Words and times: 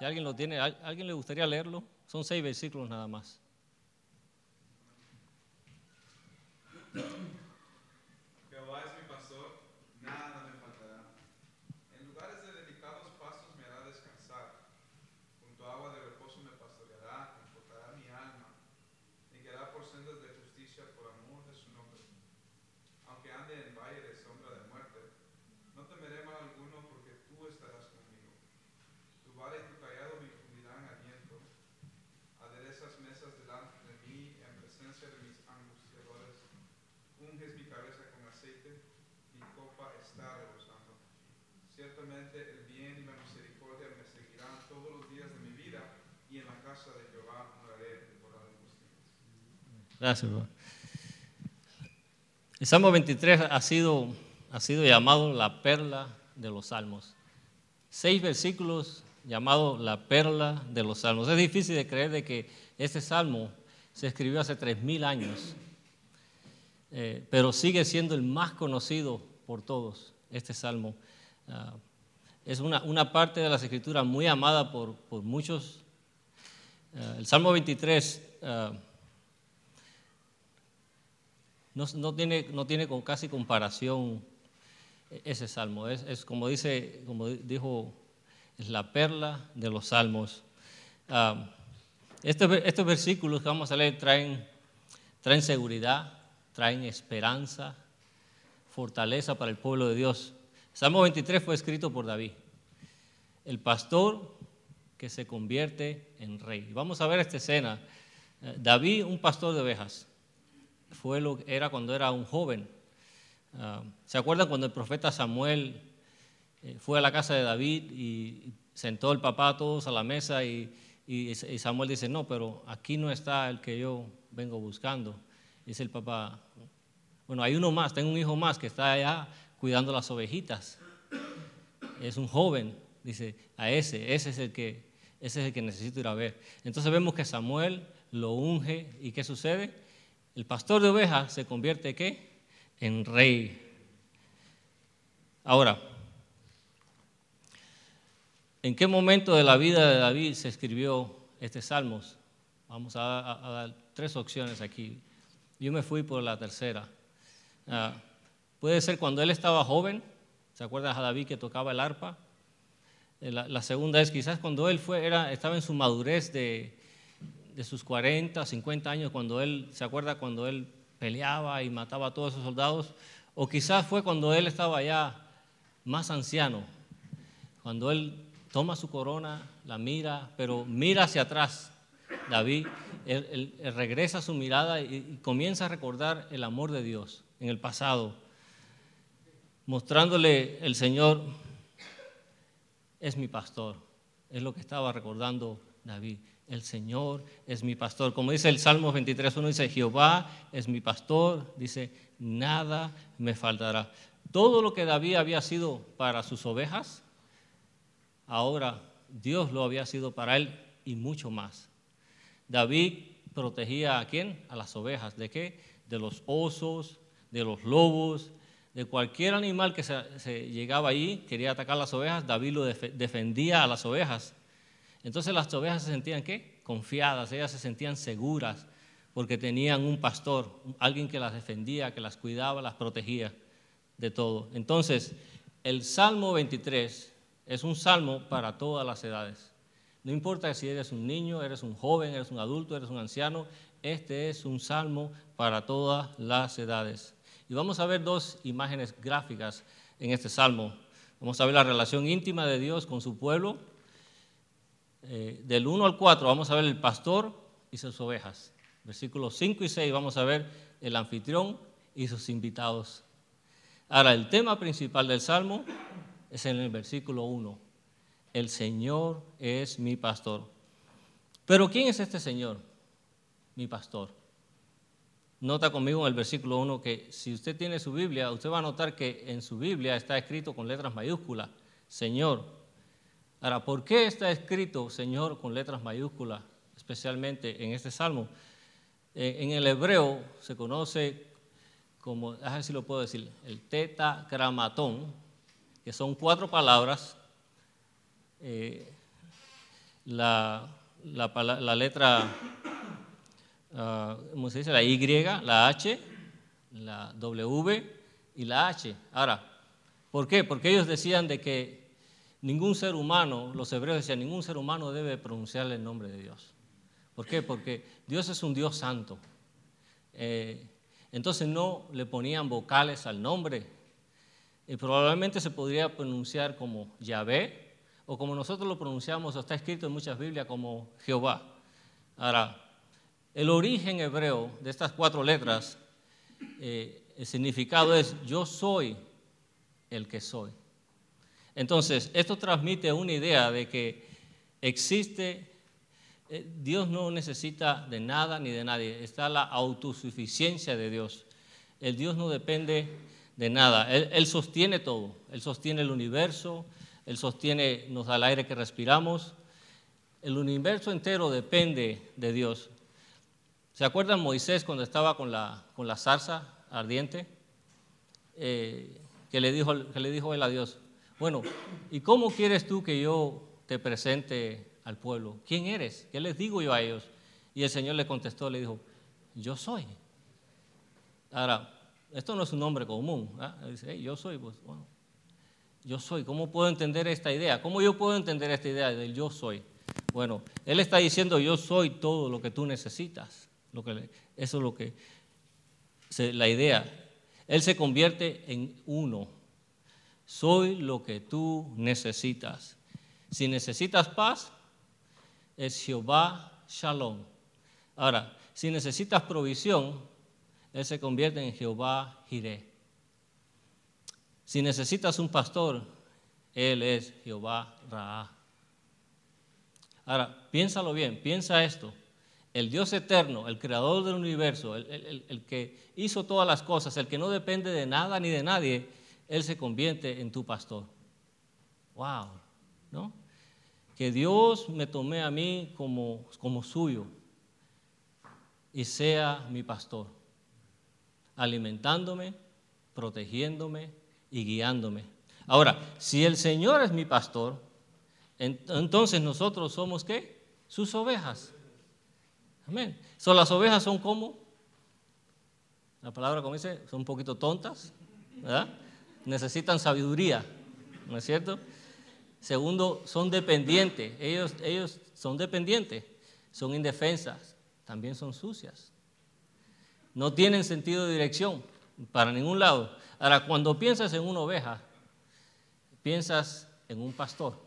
Si 0.00 0.06
alguien 0.06 0.24
lo 0.24 0.34
tiene, 0.34 0.58
¿alguien 0.58 1.06
le 1.06 1.12
gustaría 1.12 1.46
leerlo? 1.46 1.84
Son 2.06 2.24
seis 2.24 2.42
versículos 2.42 2.88
nada 2.88 3.06
más. 3.06 3.38
Gracias, 50.00 50.32
El 52.58 52.66
Salmo 52.66 52.90
23 52.90 53.42
ha 53.50 53.60
sido, 53.60 54.08
ha 54.50 54.58
sido 54.58 54.82
llamado 54.82 55.34
la 55.34 55.60
perla 55.60 56.08
de 56.36 56.48
los 56.48 56.68
salmos. 56.68 57.12
Seis 57.90 58.22
versículos 58.22 59.04
llamados 59.26 59.78
la 59.78 60.08
perla 60.08 60.62
de 60.70 60.84
los 60.84 61.00
salmos. 61.00 61.28
Es 61.28 61.36
difícil 61.36 61.76
de 61.76 61.86
creer 61.86 62.10
de 62.10 62.24
que 62.24 62.48
este 62.78 63.02
salmo 63.02 63.50
se 63.92 64.06
escribió 64.06 64.40
hace 64.40 64.56
tres 64.56 64.82
mil 64.82 65.04
años, 65.04 65.54
eh, 66.92 67.26
pero 67.28 67.52
sigue 67.52 67.84
siendo 67.84 68.14
el 68.14 68.22
más 68.22 68.52
conocido 68.52 69.20
por 69.46 69.60
todos, 69.60 70.14
este 70.30 70.54
salmo. 70.54 70.94
Ah, 71.46 71.74
es 72.46 72.60
una, 72.60 73.12
parte 73.12 73.40
de 73.40 73.50
las 73.50 73.62
escrituras 73.62 74.06
muy 74.06 74.26
amada 74.26 74.72
por, 74.72 74.96
muchos. 75.22 75.84
Ah, 76.96 77.16
el 77.18 77.26
Salmo 77.26 77.52
23 77.52 78.22
no, 81.94 82.14
tiene, 82.14 82.46
no 82.52 82.66
tiene 82.66 82.86
con 82.86 83.02
casi 83.02 83.28
comparación 83.28 84.22
ese 85.24 85.48
salmo. 85.48 85.88
Es, 85.88 86.24
como, 86.24 86.48
dice, 86.48 87.02
como 87.06 87.28
dijo, 87.28 87.92
es 88.58 88.68
la 88.68 88.92
perla 88.92 89.50
de 89.54 89.70
los 89.70 89.86
salmos. 89.88 90.42
Ah, 91.08 91.50
este, 92.22 92.68
estos 92.68 92.84
versículos 92.84 93.40
que 93.40 93.48
vamos 93.48 93.72
a 93.72 93.76
leer 93.76 93.98
traen, 93.98 94.46
traen 95.22 95.42
seguridad, 95.42 96.12
traen 96.52 96.84
esperanza, 96.84 97.74
fortaleza 98.70 99.36
para 99.36 99.50
el 99.50 99.56
pueblo 99.56 99.88
de 99.88 99.94
Dios. 99.94 100.34
Salmo 100.72 101.00
23 101.02 101.42
fue 101.42 101.54
escrito 101.54 101.92
por 101.92 102.06
David, 102.06 102.32
el 103.44 103.58
pastor 103.58 104.34
que 104.96 105.08
se 105.08 105.26
convierte 105.26 106.14
en 106.18 106.38
rey. 106.38 106.68
Vamos 106.72 107.00
a 107.00 107.06
ver 107.06 107.20
esta 107.20 107.38
escena. 107.38 107.80
Eh, 108.42 108.54
David, 108.58 109.04
un 109.04 109.18
pastor 109.18 109.54
de 109.54 109.62
ovejas, 109.62 110.06
fue 110.90 111.20
lo 111.20 111.38
que 111.38 111.54
era 111.54 111.68
cuando 111.70 111.94
era 111.94 112.10
un 112.10 112.24
joven. 112.24 112.68
Ah, 113.58 113.82
¿Se 114.06 114.18
acuerdan 114.18 114.48
cuando 114.48 114.66
el 114.66 114.72
profeta 114.72 115.10
Samuel 115.10 115.80
eh, 116.62 116.76
fue 116.78 116.98
a 116.98 117.02
la 117.02 117.12
casa 117.12 117.34
de 117.34 117.42
David 117.42 117.90
y 117.92 118.52
sentó 118.74 119.12
el 119.12 119.20
papá 119.20 119.48
a 119.48 119.56
todos 119.56 119.86
a 119.86 119.90
la 119.90 120.02
mesa 120.02 120.44
y, 120.44 120.72
Samuel 121.58 121.88
dice, 121.88 122.08
no, 122.08 122.28
pero 122.28 122.62
aquí 122.66 122.96
no 122.96 123.10
está 123.10 123.50
el 123.50 123.60
que 123.60 123.78
yo 123.78 124.06
vengo 124.30 124.60
buscando? 124.60 125.18
Dice 125.66 125.82
el 125.82 125.90
papá, 125.90 126.40
bueno, 127.26 127.42
hay 127.42 127.56
uno 127.56 127.72
más, 127.72 127.92
tengo 127.92 128.10
un 128.10 128.16
hijo 128.16 128.36
más 128.36 128.58
que 128.58 128.68
está 128.68 128.92
allá 128.92 129.28
cuidando 129.58 129.92
las 129.92 130.08
ovejitas. 130.10 130.78
Es 132.00 132.16
un 132.16 132.28
joven, 132.28 132.76
dice, 133.02 133.34
a 133.56 133.70
ese, 133.70 134.14
ese 134.14 134.30
es 134.30 134.38
el 134.38 134.52
que, 134.52 134.90
ese 135.20 135.40
es 135.40 135.46
el 135.48 135.52
que 135.52 135.62
necesito 135.62 135.98
ir 135.98 136.06
a 136.06 136.14
ver. 136.14 136.40
Entonces 136.62 136.92
vemos 136.92 137.14
que 137.14 137.24
Samuel 137.24 137.86
lo 138.12 138.32
unge 138.32 138.96
y 139.00 139.12
¿qué 139.12 139.24
sucede? 139.24 139.74
El 140.34 140.46
pastor 140.46 140.82
de 140.82 140.88
ovejas 140.88 141.32
se 141.32 141.44
convierte 141.44 141.94
¿qué? 141.94 142.30
en 142.80 143.04
rey. 143.04 143.60
Ahora, 145.44 145.78
¿en 148.62 148.74
qué 148.74 148.86
momento 148.86 149.34
de 149.34 149.44
la 149.44 149.56
vida 149.56 149.90
de 149.90 149.98
David 149.98 150.34
se 150.34 150.48
escribió 150.48 151.14
este 151.40 151.62
Salmos? 151.62 152.16
Vamos 152.68 152.94
a, 152.96 153.38
dar 153.42 153.74
tres 153.94 154.16
opciones 154.16 154.60
aquí. 154.60 155.00
Yo 155.58 155.72
me 155.72 155.82
fui 155.82 156.02
por 156.02 156.22
la 156.22 156.38
tercera. 156.38 156.88
Ah, 157.66 157.94
puede 158.60 158.80
ser 158.80 158.98
cuando 158.98 159.22
él 159.22 159.30
estaba 159.30 159.64
joven, 159.64 160.02
¿se 160.54 160.64
acuerdan 160.64 160.96
a 160.96 161.00
David 161.00 161.26
que 161.26 161.36
tocaba 161.36 161.72
el 161.72 161.80
arpa? 161.80 162.16
Eh, 163.20 163.30
la, 163.30 163.62
segunda 163.62 164.00
es 164.00 164.10
quizás 164.10 164.38
cuando 164.38 164.68
él 164.68 164.78
fue, 164.78 165.04
era, 165.04 165.32
estaba 165.32 165.56
en 165.56 165.62
su 165.62 165.74
madurez 165.74 166.32
de, 166.32 166.79
de 167.56 167.64
sus 167.64 167.84
40, 167.84 168.44
50 168.44 168.90
años, 168.90 169.10
cuando 169.10 169.40
él, 169.40 169.68
¿se 169.72 169.84
acuerda 169.84 170.18
cuando 170.18 170.46
él 170.46 170.66
peleaba 170.98 171.62
y 171.62 171.70
mataba 171.70 172.08
a 172.08 172.14
todos 172.14 172.32
esos 172.32 172.44
soldados? 172.44 172.94
O 173.34 173.48
quizás 173.48 173.86
fue 173.86 174.02
cuando 174.02 174.34
él 174.34 174.46
estaba 174.46 174.82
ya 174.82 175.28
más 175.84 176.10
anciano, 176.10 176.62
cuando 177.62 177.90
él 177.90 178.14
toma 178.52 178.76
su 178.76 178.90
corona, 178.90 179.42
la 179.64 179.78
mira, 179.78 180.30
pero 180.36 180.64
mira 180.64 181.04
hacia 181.04 181.22
atrás. 181.22 181.72
David, 182.28 182.66
él, 183.06 183.54
regresa 183.74 184.20
su 184.20 184.34
mirada 184.34 184.80
y, 184.80 185.18
comienza 185.22 185.66
a 185.66 185.68
recordar 185.68 186.28
el 186.30 186.44
amor 186.44 186.72
de 186.72 186.82
Dios 186.82 187.24
en 187.38 187.48
el 187.48 187.58
pasado, 187.58 188.14
mostrándole 189.66 190.58
el 190.64 190.74
Señor 190.74 191.22
es 192.98 193.16
mi 193.16 193.28
pastor, 193.28 193.76
es 194.28 194.42
lo 194.42 194.52
que 194.52 194.60
estaba 194.60 194.92
recordando 194.92 195.60
David 195.84 196.18
el 196.50 196.62
Señor 196.62 197.24
es 197.46 197.62
mi 197.62 197.76
pastor. 197.76 198.12
Como 198.12 198.32
dice 198.32 198.48
el 198.48 198.58
Salmo 198.58 198.92
23, 198.92 199.36
uno 199.36 199.48
dice, 199.48 199.68
Jehová 199.68 200.30
es 200.52 200.68
mi 200.68 200.80
pastor, 200.80 201.54
dice, 201.56 201.90
nada 202.18 202.94
me 203.18 203.34
faltará. 203.34 203.92
Todo 204.32 204.60
lo 204.60 204.74
que 204.74 204.84
David 204.84 205.14
había 205.14 205.40
sido 205.40 205.78
para 205.96 206.22
sus 206.22 206.44
ovejas, 206.44 207.02
ahora 208.26 208.82
Dios 209.08 209.52
lo 209.52 209.64
había 209.64 209.86
sido 209.86 210.12
para 210.12 210.36
él 210.36 210.58
y 210.84 210.96
mucho 210.96 211.30
más. 211.30 211.68
David 212.48 213.04
protegía 213.32 214.00
a 214.00 214.06
quién? 214.06 214.44
A 214.48 214.56
las 214.56 214.74
ovejas. 214.74 215.16
¿De 215.16 215.30
qué? 215.30 215.60
De 215.88 216.00
los 216.00 216.24
osos, 216.26 216.98
de 217.30 217.44
los 217.44 217.62
lobos, 217.62 218.32
de 218.74 218.84
cualquier 218.84 219.34
animal 219.34 219.72
que 219.72 219.82
se, 219.82 220.48
llegaba 220.50 220.88
allí, 220.88 221.24
quería 221.28 221.52
atacar 221.52 221.76
las 221.76 221.94
ovejas, 221.94 222.26
David 222.26 222.52
lo 222.52 222.64
defendía 222.64 223.62
a 223.62 223.66
las 223.66 223.84
ovejas. 223.84 224.34
Entonces 225.02 225.32
las 225.32 225.52
ovejas 225.54 225.82
se 225.84 225.90
sentían 225.90 226.22
qué? 226.22 226.60
Confiadas, 226.62 227.32
ellas 227.32 227.50
se 227.50 227.58
sentían 227.58 227.96
seguras 227.96 228.66
porque 229.14 229.38
tenían 229.38 229.82
un 229.82 230.00
pastor, 230.00 230.62
alguien 230.78 231.08
que 231.08 231.18
las 231.18 231.32
defendía, 231.32 231.94
que 231.94 232.00
las 232.00 232.16
cuidaba, 232.16 232.62
las 232.62 232.74
protegía 232.74 233.34
de 233.98 234.10
todo. 234.10 234.48
Entonces, 234.54 235.14
el 235.64 235.82
Salmo 235.82 236.32
23 236.32 237.12
es 237.46 237.64
un 237.64 237.74
salmo 237.74 238.22
para 238.28 238.56
todas 238.56 238.86
las 238.86 239.02
edades. 239.02 239.52
No 240.04 240.12
importa 240.12 240.54
si 240.54 240.68
eres 240.68 240.92
un 240.92 241.06
niño, 241.06 241.42
eres 241.42 241.62
un 241.62 241.74
joven, 241.74 242.14
eres 242.14 242.30
un 242.30 242.38
adulto, 242.38 242.76
eres 242.76 242.88
un 242.88 242.98
anciano, 242.98 243.46
este 243.82 244.30
es 244.30 244.44
un 244.44 244.60
salmo 244.60 245.12
para 245.36 245.66
todas 245.66 246.10
las 246.18 246.58
edades. 246.58 247.14
Y 247.48 247.54
vamos 247.54 247.80
a 247.80 247.86
ver 247.86 248.04
dos 248.04 248.38
imágenes 248.44 248.94
gráficas 249.00 249.64
en 249.98 250.12
este 250.12 250.28
salmo. 250.28 250.72
Vamos 251.18 251.40
a 251.40 251.44
ver 251.44 251.54
la 251.54 251.64
relación 251.64 252.06
íntima 252.06 252.46
de 252.46 252.58
Dios 252.58 252.86
con 252.86 253.00
su 253.00 253.18
pueblo 253.18 253.58
eh, 255.02 255.42
del 255.44 255.66
1 255.66 255.86
al 255.86 255.96
4 255.96 256.26
vamos 256.26 256.50
a 256.50 256.54
ver 256.54 256.64
el 256.64 256.78
pastor 256.78 257.32
y 257.70 257.78
sus 257.78 258.00
ovejas. 258.00 258.52
Versículos 258.84 259.36
5 259.36 259.64
y 259.64 259.68
6 259.68 259.92
vamos 259.92 260.16
a 260.16 260.24
ver 260.24 260.46
el 260.80 260.96
anfitrión 260.96 261.58
y 261.94 262.08
sus 262.08 262.28
invitados. 262.28 263.04
Ahora, 263.88 264.12
el 264.14 264.28
tema 264.28 264.58
principal 264.58 265.08
del 265.08 265.20
Salmo 265.20 265.64
es 266.30 266.46
en 266.46 266.56
el 266.58 266.70
versículo 266.70 267.24
1. 267.24 267.58
El 268.32 268.48
Señor 268.48 269.22
es 269.38 269.78
mi 269.78 269.96
pastor. 269.96 270.48
Pero 271.44 271.68
¿quién 271.68 271.88
es 271.88 271.98
este 271.98 272.20
Señor? 272.20 272.58
Mi 273.56 273.66
pastor. 273.66 274.14
Nota 275.40 275.72
conmigo 275.72 276.02
en 276.02 276.08
el 276.08 276.14
versículo 276.14 276.58
1 276.58 276.82
que 276.82 277.08
si 277.10 277.32
usted 277.32 277.56
tiene 277.56 277.80
su 277.80 277.92
Biblia, 277.92 278.30
usted 278.30 278.50
va 278.50 278.58
a 278.58 278.62
notar 278.62 278.94
que 278.94 279.24
en 279.26 279.42
su 279.42 279.58
Biblia 279.58 279.96
está 279.96 280.16
escrito 280.16 280.54
con 280.54 280.68
letras 280.68 280.94
mayúsculas, 280.94 281.48
Señor, 281.88 282.44
Ahora, 283.42 283.64
¿por 283.64 283.84
qué 283.84 284.06
está 284.06 284.30
escrito 284.30 284.90
Señor 284.90 285.40
con 285.40 285.54
letras 285.54 285.82
mayúsculas, 285.82 286.42
especialmente 286.76 287.64
en 287.64 287.72
este 287.72 287.90
salmo? 287.90 288.28
Eh, 289.14 289.38
en 289.40 289.52
el 289.52 289.66
hebreo 289.66 290.22
se 290.40 290.54
conoce 290.54 291.26
como, 292.02 292.32
a 292.32 292.54
ver 292.54 292.62
si 292.62 292.74
lo 292.74 292.82
puedo 292.82 293.00
decir, 293.00 293.30
el 293.46 293.60
tetagramatón, 293.62 295.06
que 295.82 295.90
son 295.90 296.14
cuatro 296.14 296.50
palabras. 296.50 297.16
Eh, 298.42 298.86
la, 300.04 300.68
letra, 301.74 302.28
uh, 303.72 304.32
¿cómo 304.32 304.50
se 304.50 304.58
dice? 304.58 304.70
La 304.70 304.82
Y, 304.82 304.98
la 305.24 305.68
H, 305.68 305.98
la 306.72 307.14
W 307.14 308.00
y 308.36 308.44
la 308.44 308.68
H. 308.68 308.94
Ahora, 309.12 309.42
¿por 310.10 310.28
qué? 310.28 310.44
Porque 310.44 310.70
ellos 310.70 310.86
decían 310.86 311.26
de 311.26 311.40
que 311.40 311.79
ningún 312.42 312.74
ser 312.74 312.94
humano, 312.94 313.52
los 313.54 313.72
hebreos 313.72 313.98
decían, 313.98 314.18
ningún 314.18 314.42
ser 314.42 314.56
humano 314.56 314.92
debe 314.92 315.18
pronunciarle 315.18 315.74
el 315.76 315.84
nombre 315.84 316.08
de 316.08 316.18
Dios. 316.18 316.54
¿Por 317.14 317.26
qué? 317.26 317.42
Porque 317.42 317.86
Dios 318.06 318.28
es 318.28 318.42
un 318.42 318.54
Dios 318.54 318.76
santo. 318.76 319.18
Eh, 320.12 320.66
entonces 321.12 321.48
no 321.48 321.88
le 321.92 322.06
ponían 322.06 322.48
vocales 322.48 323.06
al 323.06 323.20
nombre. 323.20 323.66
Y 324.66 324.76
probablemente 324.76 325.40
se 325.40 325.50
podría 325.50 325.96
pronunciar 325.96 326.56
como 326.56 326.96
Yahvé, 327.00 327.76
o 328.06 328.16
como 328.16 328.34
nosotros 328.34 328.68
lo 328.68 328.78
pronunciamos, 328.78 329.36
o 329.36 329.40
está 329.40 329.54
escrito 329.54 329.86
en 329.86 329.92
muchas 329.92 330.18
Biblias 330.18 330.46
como 330.46 330.90
Jehová. 331.04 331.42
Ahora, 332.16 332.60
el 333.34 333.50
origen 333.50 334.00
hebreo 334.00 334.50
de 334.60 334.70
estas 334.70 334.92
cuatro 334.92 335.22
letras, 335.22 335.78
eh, 336.60 337.12
el 337.16 337.26
significado 337.26 337.94
es 337.94 338.16
yo 338.24 338.46
soy 338.46 338.96
el 339.90 340.08
que 340.08 340.20
soy. 340.20 340.50
Entonces, 341.54 342.10
esto 342.14 342.36
transmite 342.36 342.92
una 342.92 343.12
idea 343.12 343.50
de 343.50 343.68
que 343.68 344.08
existe, 344.60 345.46
eh, 346.28 346.46
Dios 346.62 346.88
no 346.88 347.10
necesita 347.10 347.86
de 347.88 348.00
nada 348.00 348.38
ni 348.38 348.50
de 348.50 348.64
nadie, 348.64 349.02
está 349.02 349.28
la 349.28 349.42
autosuficiencia 349.42 350.76
de 350.76 350.90
Dios. 350.90 351.26
El 351.80 351.96
Dios 351.96 352.16
no 352.16 352.28
depende 352.28 352.88
de 353.36 353.50
nada, 353.50 353.90
él, 353.90 354.26
sostiene 354.26 354.80
todo, 354.80 355.16
Él 355.32 355.40
sostiene 355.40 355.80
el 355.80 355.90
universo, 355.90 356.66
Él 357.06 357.16
sostiene, 357.16 357.86
nos 357.88 358.06
da 358.06 358.16
el 358.16 358.24
aire 358.24 358.46
que 358.46 358.54
respiramos, 358.54 359.32
el 360.20 360.36
universo 360.36 360.92
entero 360.92 361.30
depende 361.30 362.02
de 362.16 362.32
Dios. 362.34 362.68
¿Se 363.72 363.86
acuerdan 363.86 364.20
Moisés 364.20 364.64
cuando 364.64 364.82
estaba 364.82 365.16
con 365.16 365.30
la, 365.30 365.64
con 365.74 365.86
la 365.86 365.96
zarza 365.96 366.54
ardiente? 366.70 367.26
Eh, 368.36 369.00
que, 369.30 369.40
le 369.40 369.52
dijo, 369.52 369.90
que 369.90 370.00
le 370.00 370.10
dijo 370.10 370.34
él 370.34 370.42
a 370.42 370.48
Dios, 370.48 370.78
bueno, 371.20 371.42
¿y 371.90 372.00
cómo 372.00 372.30
quieres 372.30 372.66
tú 372.66 372.82
que 372.82 372.98
yo 372.98 373.42
te 373.66 373.78
presente 373.78 374.66
al 374.84 374.96
pueblo? 374.96 375.36
¿Quién 375.46 375.66
eres? 375.66 376.08
¿Qué 376.10 376.18
les 376.18 376.38
digo 376.38 376.62
yo 376.62 376.72
a 376.72 376.80
ellos? 376.80 377.04
Y 377.54 377.62
el 377.62 377.68
Señor 377.68 377.96
le 377.96 378.06
contestó, 378.06 378.48
le 378.48 378.60
dijo, 378.60 378.80
yo 379.34 379.54
soy. 379.54 379.84
Ahora, 381.30 381.78
esto 382.10 382.34
no 382.34 382.44
es 382.44 382.52
un 382.54 382.60
nombre 382.60 382.86
común. 382.86 383.30
¿ah? 383.38 383.54
Dice, 383.70 384.00
yo 384.00 384.16
soy, 384.16 384.38
pues 384.38 384.56
bueno, 384.64 384.86
yo 385.84 385.98
soy. 385.98 386.24
¿Cómo 386.24 386.50
puedo 386.50 386.70
entender 386.70 387.06
esta 387.06 387.30
idea? 387.30 387.60
¿Cómo 387.60 387.82
yo 387.82 387.98
puedo 387.98 388.16
entender 388.16 388.50
esta 388.50 388.68
idea 388.68 388.90
del 388.90 389.14
yo 389.14 389.28
soy? 389.28 389.62
Bueno, 390.14 390.42
Él 390.64 390.80
está 390.80 390.96
diciendo, 390.96 391.38
yo 391.38 391.58
soy 391.58 391.90
todo 391.90 392.30
lo 392.30 392.40
que 392.40 392.50
tú 392.50 392.64
necesitas. 392.64 393.50
Lo 393.72 393.84
que, 393.84 394.08
eso 394.38 394.56
es 394.56 394.62
lo 394.62 394.74
que, 394.74 394.94
la 396.32 396.48
idea. 396.48 396.90
Él 397.46 397.60
se 397.60 397.76
convierte 397.76 398.50
en 398.50 398.80
uno 398.86 399.39
soy 400.30 400.76
lo 400.76 401.02
que 401.02 401.18
tú 401.18 401.74
necesitas. 401.76 402.76
Si 403.32 403.48
necesitas 403.48 404.08
paz, 404.08 404.52
es 405.56 405.82
Jehová 405.84 406.62
Shalom. 406.68 407.24
Ahora, 407.96 408.38
si 408.54 408.70
necesitas 408.70 409.22
provisión, 409.22 410.00
Él 410.72 410.84
se 410.84 411.00
convierte 411.00 411.42
en 411.42 411.52
Jehová 411.52 412.24
Jireh. 412.28 412.64
Si 414.44 414.62
necesitas 414.62 415.18
un 415.18 415.28
pastor, 415.28 415.82
Él 416.54 416.84
es 416.84 417.12
Jehová 417.24 417.74
Raá. 417.90 418.30
Ahora, 420.04 420.48
piénsalo 420.52 420.92
bien, 420.92 421.20
piensa 421.20 421.64
esto. 421.64 421.92
El 422.54 422.70
Dios 422.70 422.92
eterno, 422.92 423.48
el 423.48 423.58
creador 423.58 424.04
del 424.04 424.14
universo, 424.14 424.76
el 424.76 425.44
que 425.48 425.90
hizo 425.96 426.24
todas 426.24 426.46
las 426.46 426.62
cosas, 426.62 426.96
el 426.96 427.08
que 427.08 427.18
no 427.18 427.30
depende 427.30 427.72
de 427.72 427.84
nada 427.84 428.20
ni 428.20 428.28
de 428.28 428.44
nadie, 428.44 428.99
él 429.30 429.44
se 429.44 429.56
convierte 429.56 430.20
en 430.20 430.32
tu 430.32 430.44
pastor. 430.44 430.84
¡Wow! 431.94 432.26
¿No? 432.90 433.12
Que 433.94 434.10
Dios 434.10 434.68
me 434.68 434.88
tome 434.88 435.22
a 435.22 435.30
mí 435.30 435.72
como, 435.76 436.26
como 436.40 436.64
suyo 436.64 437.06
y 438.72 438.84
sea 438.84 439.46
mi 439.48 439.62
pastor, 439.62 440.08
alimentándome, 441.36 442.34
protegiéndome 442.92 443.92
y 444.32 444.44
guiándome. 444.44 445.04
Ahora, 445.46 445.78
si 445.98 446.24
el 446.24 446.36
Señor 446.36 446.82
es 446.82 446.90
mi 446.90 447.04
pastor, 447.04 447.62
entonces 448.36 449.20
nosotros 449.20 449.72
somos 449.72 450.02
qué? 450.02 450.44
Sus 450.66 450.92
ovejas. 450.96 451.54
Amén. 452.66 453.00
Son 453.16 453.36
las 453.36 453.50
ovejas 453.52 453.80
son 453.84 453.98
como, 453.98 454.36
la 456.02 456.12
palabra 456.12 456.42
como 456.42 456.54
dice, 456.54 456.84
son 456.88 457.00
un 457.00 457.04
poquito 457.04 457.36
tontas, 457.36 457.92
¿verdad? 458.36 458.79
Necesitan 459.24 459.78
sabiduría, 459.78 460.44
¿no 461.08 461.16
es 461.16 461.24
cierto? 461.24 461.58
Segundo, 462.40 463.02
son 463.04 463.30
dependientes, 463.30 464.14
ellos, 464.20 464.54
ellos 464.62 464.98
son 465.14 465.36
dependientes, 465.36 466.04
son 466.50 466.74
indefensas, 466.74 467.54
también 467.84 468.14
son 468.14 468.32
sucias. 468.32 468.92
No 470.14 470.32
tienen 470.32 470.64
sentido 470.64 471.06
de 471.06 471.12
dirección 471.12 471.62
para 472.12 472.32
ningún 472.32 472.58
lado. 472.58 472.96
Ahora, 473.18 473.46
cuando 473.46 473.78
piensas 473.78 474.12
en 474.14 474.22
una 474.22 474.40
oveja, 474.40 474.80
piensas 476.02 476.66
en 476.88 477.00
un 477.00 477.12
pastor. 477.12 477.60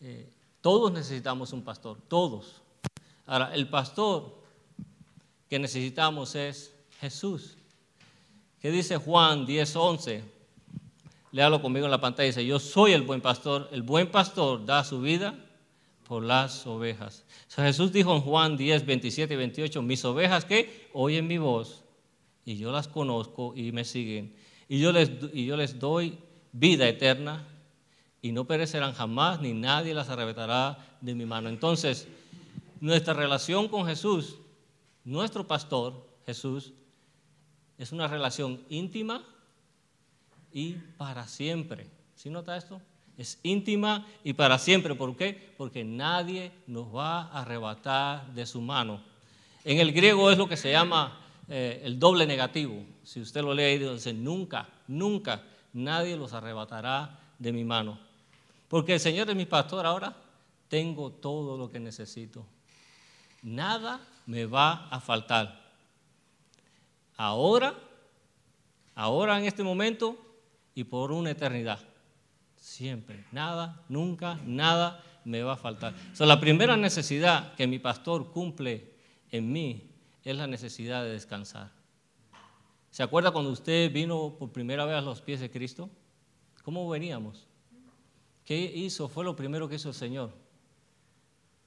Eh, 0.00 0.28
todos 0.60 0.92
necesitamos 0.92 1.52
un 1.52 1.62
pastor, 1.62 1.98
todos. 2.08 2.60
Ahora, 3.26 3.54
el 3.54 3.68
pastor 3.68 4.42
que 5.48 5.58
necesitamos 5.58 6.34
es 6.34 6.74
Jesús. 7.00 7.56
¿Qué 8.62 8.70
dice 8.70 8.96
Juan 8.96 9.44
10:11? 9.44 10.22
Léalo 11.32 11.60
conmigo 11.60 11.86
en 11.86 11.90
la 11.90 12.00
pantalla. 12.00 12.28
Dice, 12.28 12.46
yo 12.46 12.60
soy 12.60 12.92
el 12.92 13.02
buen 13.02 13.20
pastor. 13.20 13.68
El 13.72 13.82
buen 13.82 14.08
pastor 14.08 14.64
da 14.64 14.84
su 14.84 15.00
vida 15.00 15.34
por 16.06 16.22
las 16.22 16.64
ovejas. 16.64 17.24
Jesús 17.48 17.90
dijo 17.90 18.14
en 18.14 18.20
Juan 18.20 18.56
10, 18.56 18.86
27 18.86 19.34
y 19.34 19.36
28, 19.36 19.82
mis 19.82 20.04
ovejas 20.04 20.44
que 20.44 20.88
oyen 20.92 21.26
mi 21.26 21.38
voz 21.38 21.82
y 22.44 22.56
yo 22.56 22.70
las 22.70 22.86
conozco 22.86 23.52
y 23.56 23.72
me 23.72 23.84
siguen. 23.84 24.36
Y 24.68 24.78
yo 24.78 24.92
les, 24.92 25.10
y 25.32 25.44
yo 25.44 25.56
les 25.56 25.80
doy 25.80 26.18
vida 26.52 26.88
eterna 26.88 27.44
y 28.20 28.30
no 28.30 28.44
perecerán 28.44 28.92
jamás, 28.92 29.40
ni 29.40 29.54
nadie 29.54 29.92
las 29.92 30.08
arrebatará 30.08 30.78
de 31.00 31.16
mi 31.16 31.26
mano. 31.26 31.48
Entonces, 31.48 32.06
nuestra 32.78 33.12
relación 33.12 33.66
con 33.66 33.86
Jesús, 33.86 34.36
nuestro 35.02 35.48
pastor, 35.48 36.06
Jesús, 36.26 36.74
es 37.82 37.92
una 37.92 38.06
relación 38.06 38.60
íntima 38.68 39.24
y 40.52 40.74
para 40.96 41.26
siempre. 41.26 41.90
¿Sí 42.14 42.30
nota 42.30 42.56
esto? 42.56 42.80
Es 43.18 43.40
íntima 43.42 44.06
y 44.22 44.34
para 44.34 44.58
siempre. 44.58 44.94
¿Por 44.94 45.16
qué? 45.16 45.54
Porque 45.56 45.82
nadie 45.84 46.52
nos 46.66 46.94
va 46.94 47.22
a 47.22 47.42
arrebatar 47.42 48.32
de 48.34 48.46
su 48.46 48.60
mano. 48.60 49.02
En 49.64 49.78
el 49.78 49.92
griego 49.92 50.30
es 50.30 50.38
lo 50.38 50.48
que 50.48 50.56
se 50.56 50.70
llama 50.70 51.20
eh, 51.48 51.82
el 51.84 51.98
doble 51.98 52.26
negativo. 52.26 52.84
Si 53.02 53.20
usted 53.20 53.42
lo 53.42 53.52
lee, 53.52 53.78
dice, 53.78 54.12
nunca, 54.12 54.68
nunca 54.86 55.42
nadie 55.72 56.16
los 56.16 56.32
arrebatará 56.32 57.18
de 57.38 57.52
mi 57.52 57.64
mano. 57.64 57.98
Porque 58.68 58.94
el 58.94 59.00
Señor 59.00 59.28
es 59.28 59.36
mi 59.36 59.46
pastor 59.46 59.84
ahora, 59.84 60.16
tengo 60.68 61.10
todo 61.10 61.58
lo 61.58 61.68
que 61.68 61.80
necesito. 61.80 62.46
Nada 63.42 64.00
me 64.26 64.46
va 64.46 64.88
a 64.88 65.00
faltar 65.00 65.61
ahora, 67.22 67.78
ahora 68.96 69.38
en 69.38 69.44
este 69.44 69.62
momento 69.62 70.16
y 70.74 70.84
por 70.84 71.12
una 71.12 71.30
eternidad. 71.30 71.78
Siempre, 72.56 73.24
nada, 73.30 73.84
nunca, 73.88 74.40
nada 74.44 75.04
me 75.24 75.42
va 75.42 75.52
a 75.52 75.56
faltar. 75.56 75.94
O 76.18 76.26
la 76.26 76.40
primera 76.40 76.76
necesidad 76.76 77.54
que 77.54 77.68
mi 77.68 77.78
pastor 77.78 78.32
cumple 78.32 78.94
en 79.30 79.52
mí 79.52 79.90
es 80.24 80.36
la 80.36 80.48
necesidad 80.48 81.04
de 81.04 81.10
descansar. 81.10 81.70
¿Se 82.90 83.02
acuerda 83.02 83.30
cuando 83.30 83.52
usted 83.52 83.92
vino 83.92 84.34
por 84.38 84.50
primera 84.50 84.84
vez 84.84 84.96
a 84.96 85.00
los 85.00 85.20
pies 85.20 85.40
de 85.40 85.50
Cristo? 85.50 85.88
¿Cómo 86.64 86.88
veníamos? 86.88 87.46
¿Qué 88.44 88.58
hizo? 88.58 89.08
Fue 89.08 89.24
lo 89.24 89.36
primero 89.36 89.68
que 89.68 89.76
hizo 89.76 89.88
el 89.88 89.94
Señor. 89.94 90.32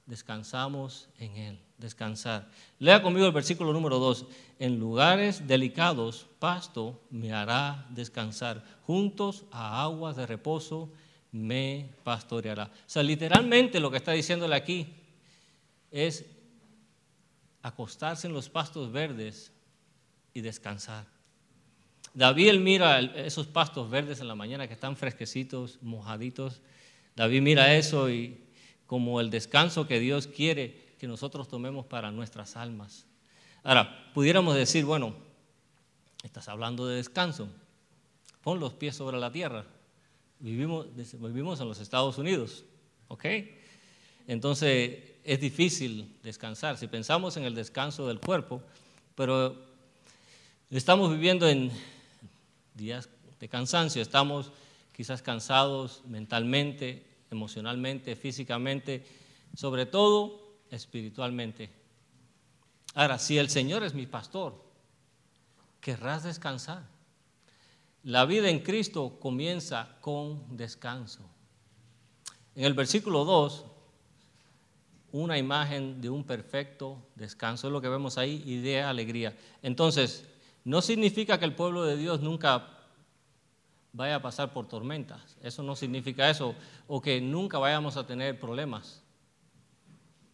Descansamos 0.06 1.08
en 1.18 1.36
Él 1.36 1.58
descansar. 1.78 2.48
Lea 2.78 3.02
conmigo 3.02 3.26
el 3.26 3.32
versículo 3.32 3.72
número 3.72 3.98
2. 3.98 4.26
En 4.58 4.78
lugares 4.78 5.46
delicados, 5.46 6.26
pasto 6.38 7.00
me 7.10 7.32
hará 7.32 7.86
descansar. 7.90 8.64
Juntos 8.86 9.44
a 9.50 9.82
aguas 9.82 10.16
de 10.16 10.26
reposo 10.26 10.90
me 11.32 11.90
pastoreará. 12.02 12.64
O 12.64 12.88
sea, 12.88 13.02
literalmente 13.02 13.80
lo 13.80 13.90
que 13.90 13.98
está 13.98 14.12
diciéndole 14.12 14.56
aquí 14.56 14.86
es 15.90 16.24
acostarse 17.62 18.26
en 18.26 18.32
los 18.32 18.48
pastos 18.48 18.90
verdes 18.90 19.52
y 20.32 20.40
descansar. 20.40 21.04
David 22.14 22.54
mira 22.60 23.00
esos 23.00 23.46
pastos 23.46 23.90
verdes 23.90 24.20
en 24.20 24.28
la 24.28 24.34
mañana 24.34 24.66
que 24.66 24.74
están 24.74 24.96
fresquecitos, 24.96 25.78
mojaditos. 25.82 26.62
David 27.14 27.42
mira 27.42 27.74
eso 27.74 28.08
y 28.08 28.45
como 28.86 29.20
el 29.20 29.30
descanso 29.30 29.86
que 29.86 30.00
Dios 30.00 30.26
quiere 30.26 30.86
que 30.98 31.06
nosotros 31.06 31.48
tomemos 31.48 31.86
para 31.86 32.10
nuestras 32.10 32.56
almas. 32.56 33.04
Ahora, 33.62 34.10
pudiéramos 34.14 34.54
decir, 34.54 34.84
bueno, 34.84 35.14
estás 36.22 36.48
hablando 36.48 36.86
de 36.86 36.96
descanso, 36.96 37.48
pon 38.42 38.60
los 38.60 38.74
pies 38.74 38.96
sobre 38.96 39.18
la 39.18 39.30
tierra. 39.30 39.64
Vivimos, 40.38 40.86
vivimos 40.94 41.60
en 41.60 41.68
los 41.68 41.80
Estados 41.80 42.18
Unidos, 42.18 42.64
¿ok? 43.08 43.24
Entonces 44.28 44.98
es 45.24 45.40
difícil 45.40 46.16
descansar. 46.22 46.78
Si 46.78 46.86
pensamos 46.86 47.36
en 47.36 47.44
el 47.44 47.54
descanso 47.54 48.06
del 48.06 48.20
cuerpo, 48.20 48.62
pero 49.14 49.56
estamos 50.70 51.10
viviendo 51.10 51.48
en 51.48 51.70
días 52.74 53.08
de 53.40 53.48
cansancio, 53.48 54.02
estamos 54.02 54.52
quizás 54.94 55.22
cansados 55.22 56.02
mentalmente, 56.06 57.04
emocionalmente, 57.36 58.16
físicamente, 58.16 59.04
sobre 59.54 59.86
todo 59.86 60.56
espiritualmente. 60.70 61.70
Ahora, 62.94 63.18
si 63.18 63.38
el 63.38 63.50
Señor 63.50 63.82
es 63.82 63.94
mi 63.94 64.06
pastor, 64.06 64.64
querrás 65.80 66.24
descansar. 66.24 66.82
La 68.02 68.24
vida 68.24 68.48
en 68.48 68.60
Cristo 68.60 69.18
comienza 69.20 69.96
con 70.00 70.56
descanso. 70.56 71.20
En 72.54 72.64
el 72.64 72.74
versículo 72.74 73.24
2, 73.24 73.64
una 75.12 75.38
imagen 75.38 76.00
de 76.00 76.10
un 76.10 76.24
perfecto 76.24 76.98
descanso, 77.14 77.66
es 77.66 77.72
lo 77.72 77.80
que 77.80 77.88
vemos 77.88 78.16
ahí, 78.16 78.42
y 78.46 78.60
de 78.60 78.82
alegría. 78.82 79.36
Entonces, 79.62 80.24
no 80.64 80.82
significa 80.82 81.38
que 81.38 81.44
el 81.44 81.54
pueblo 81.54 81.84
de 81.84 81.96
Dios 81.96 82.20
nunca 82.20 82.75
vaya 83.96 84.16
a 84.16 84.22
pasar 84.22 84.52
por 84.52 84.68
tormentas, 84.68 85.36
eso 85.42 85.62
no 85.62 85.74
significa 85.74 86.28
eso, 86.28 86.54
o 86.86 87.00
que 87.00 87.20
nunca 87.20 87.58
vayamos 87.58 87.96
a 87.96 88.06
tener 88.06 88.38
problemas. 88.38 89.02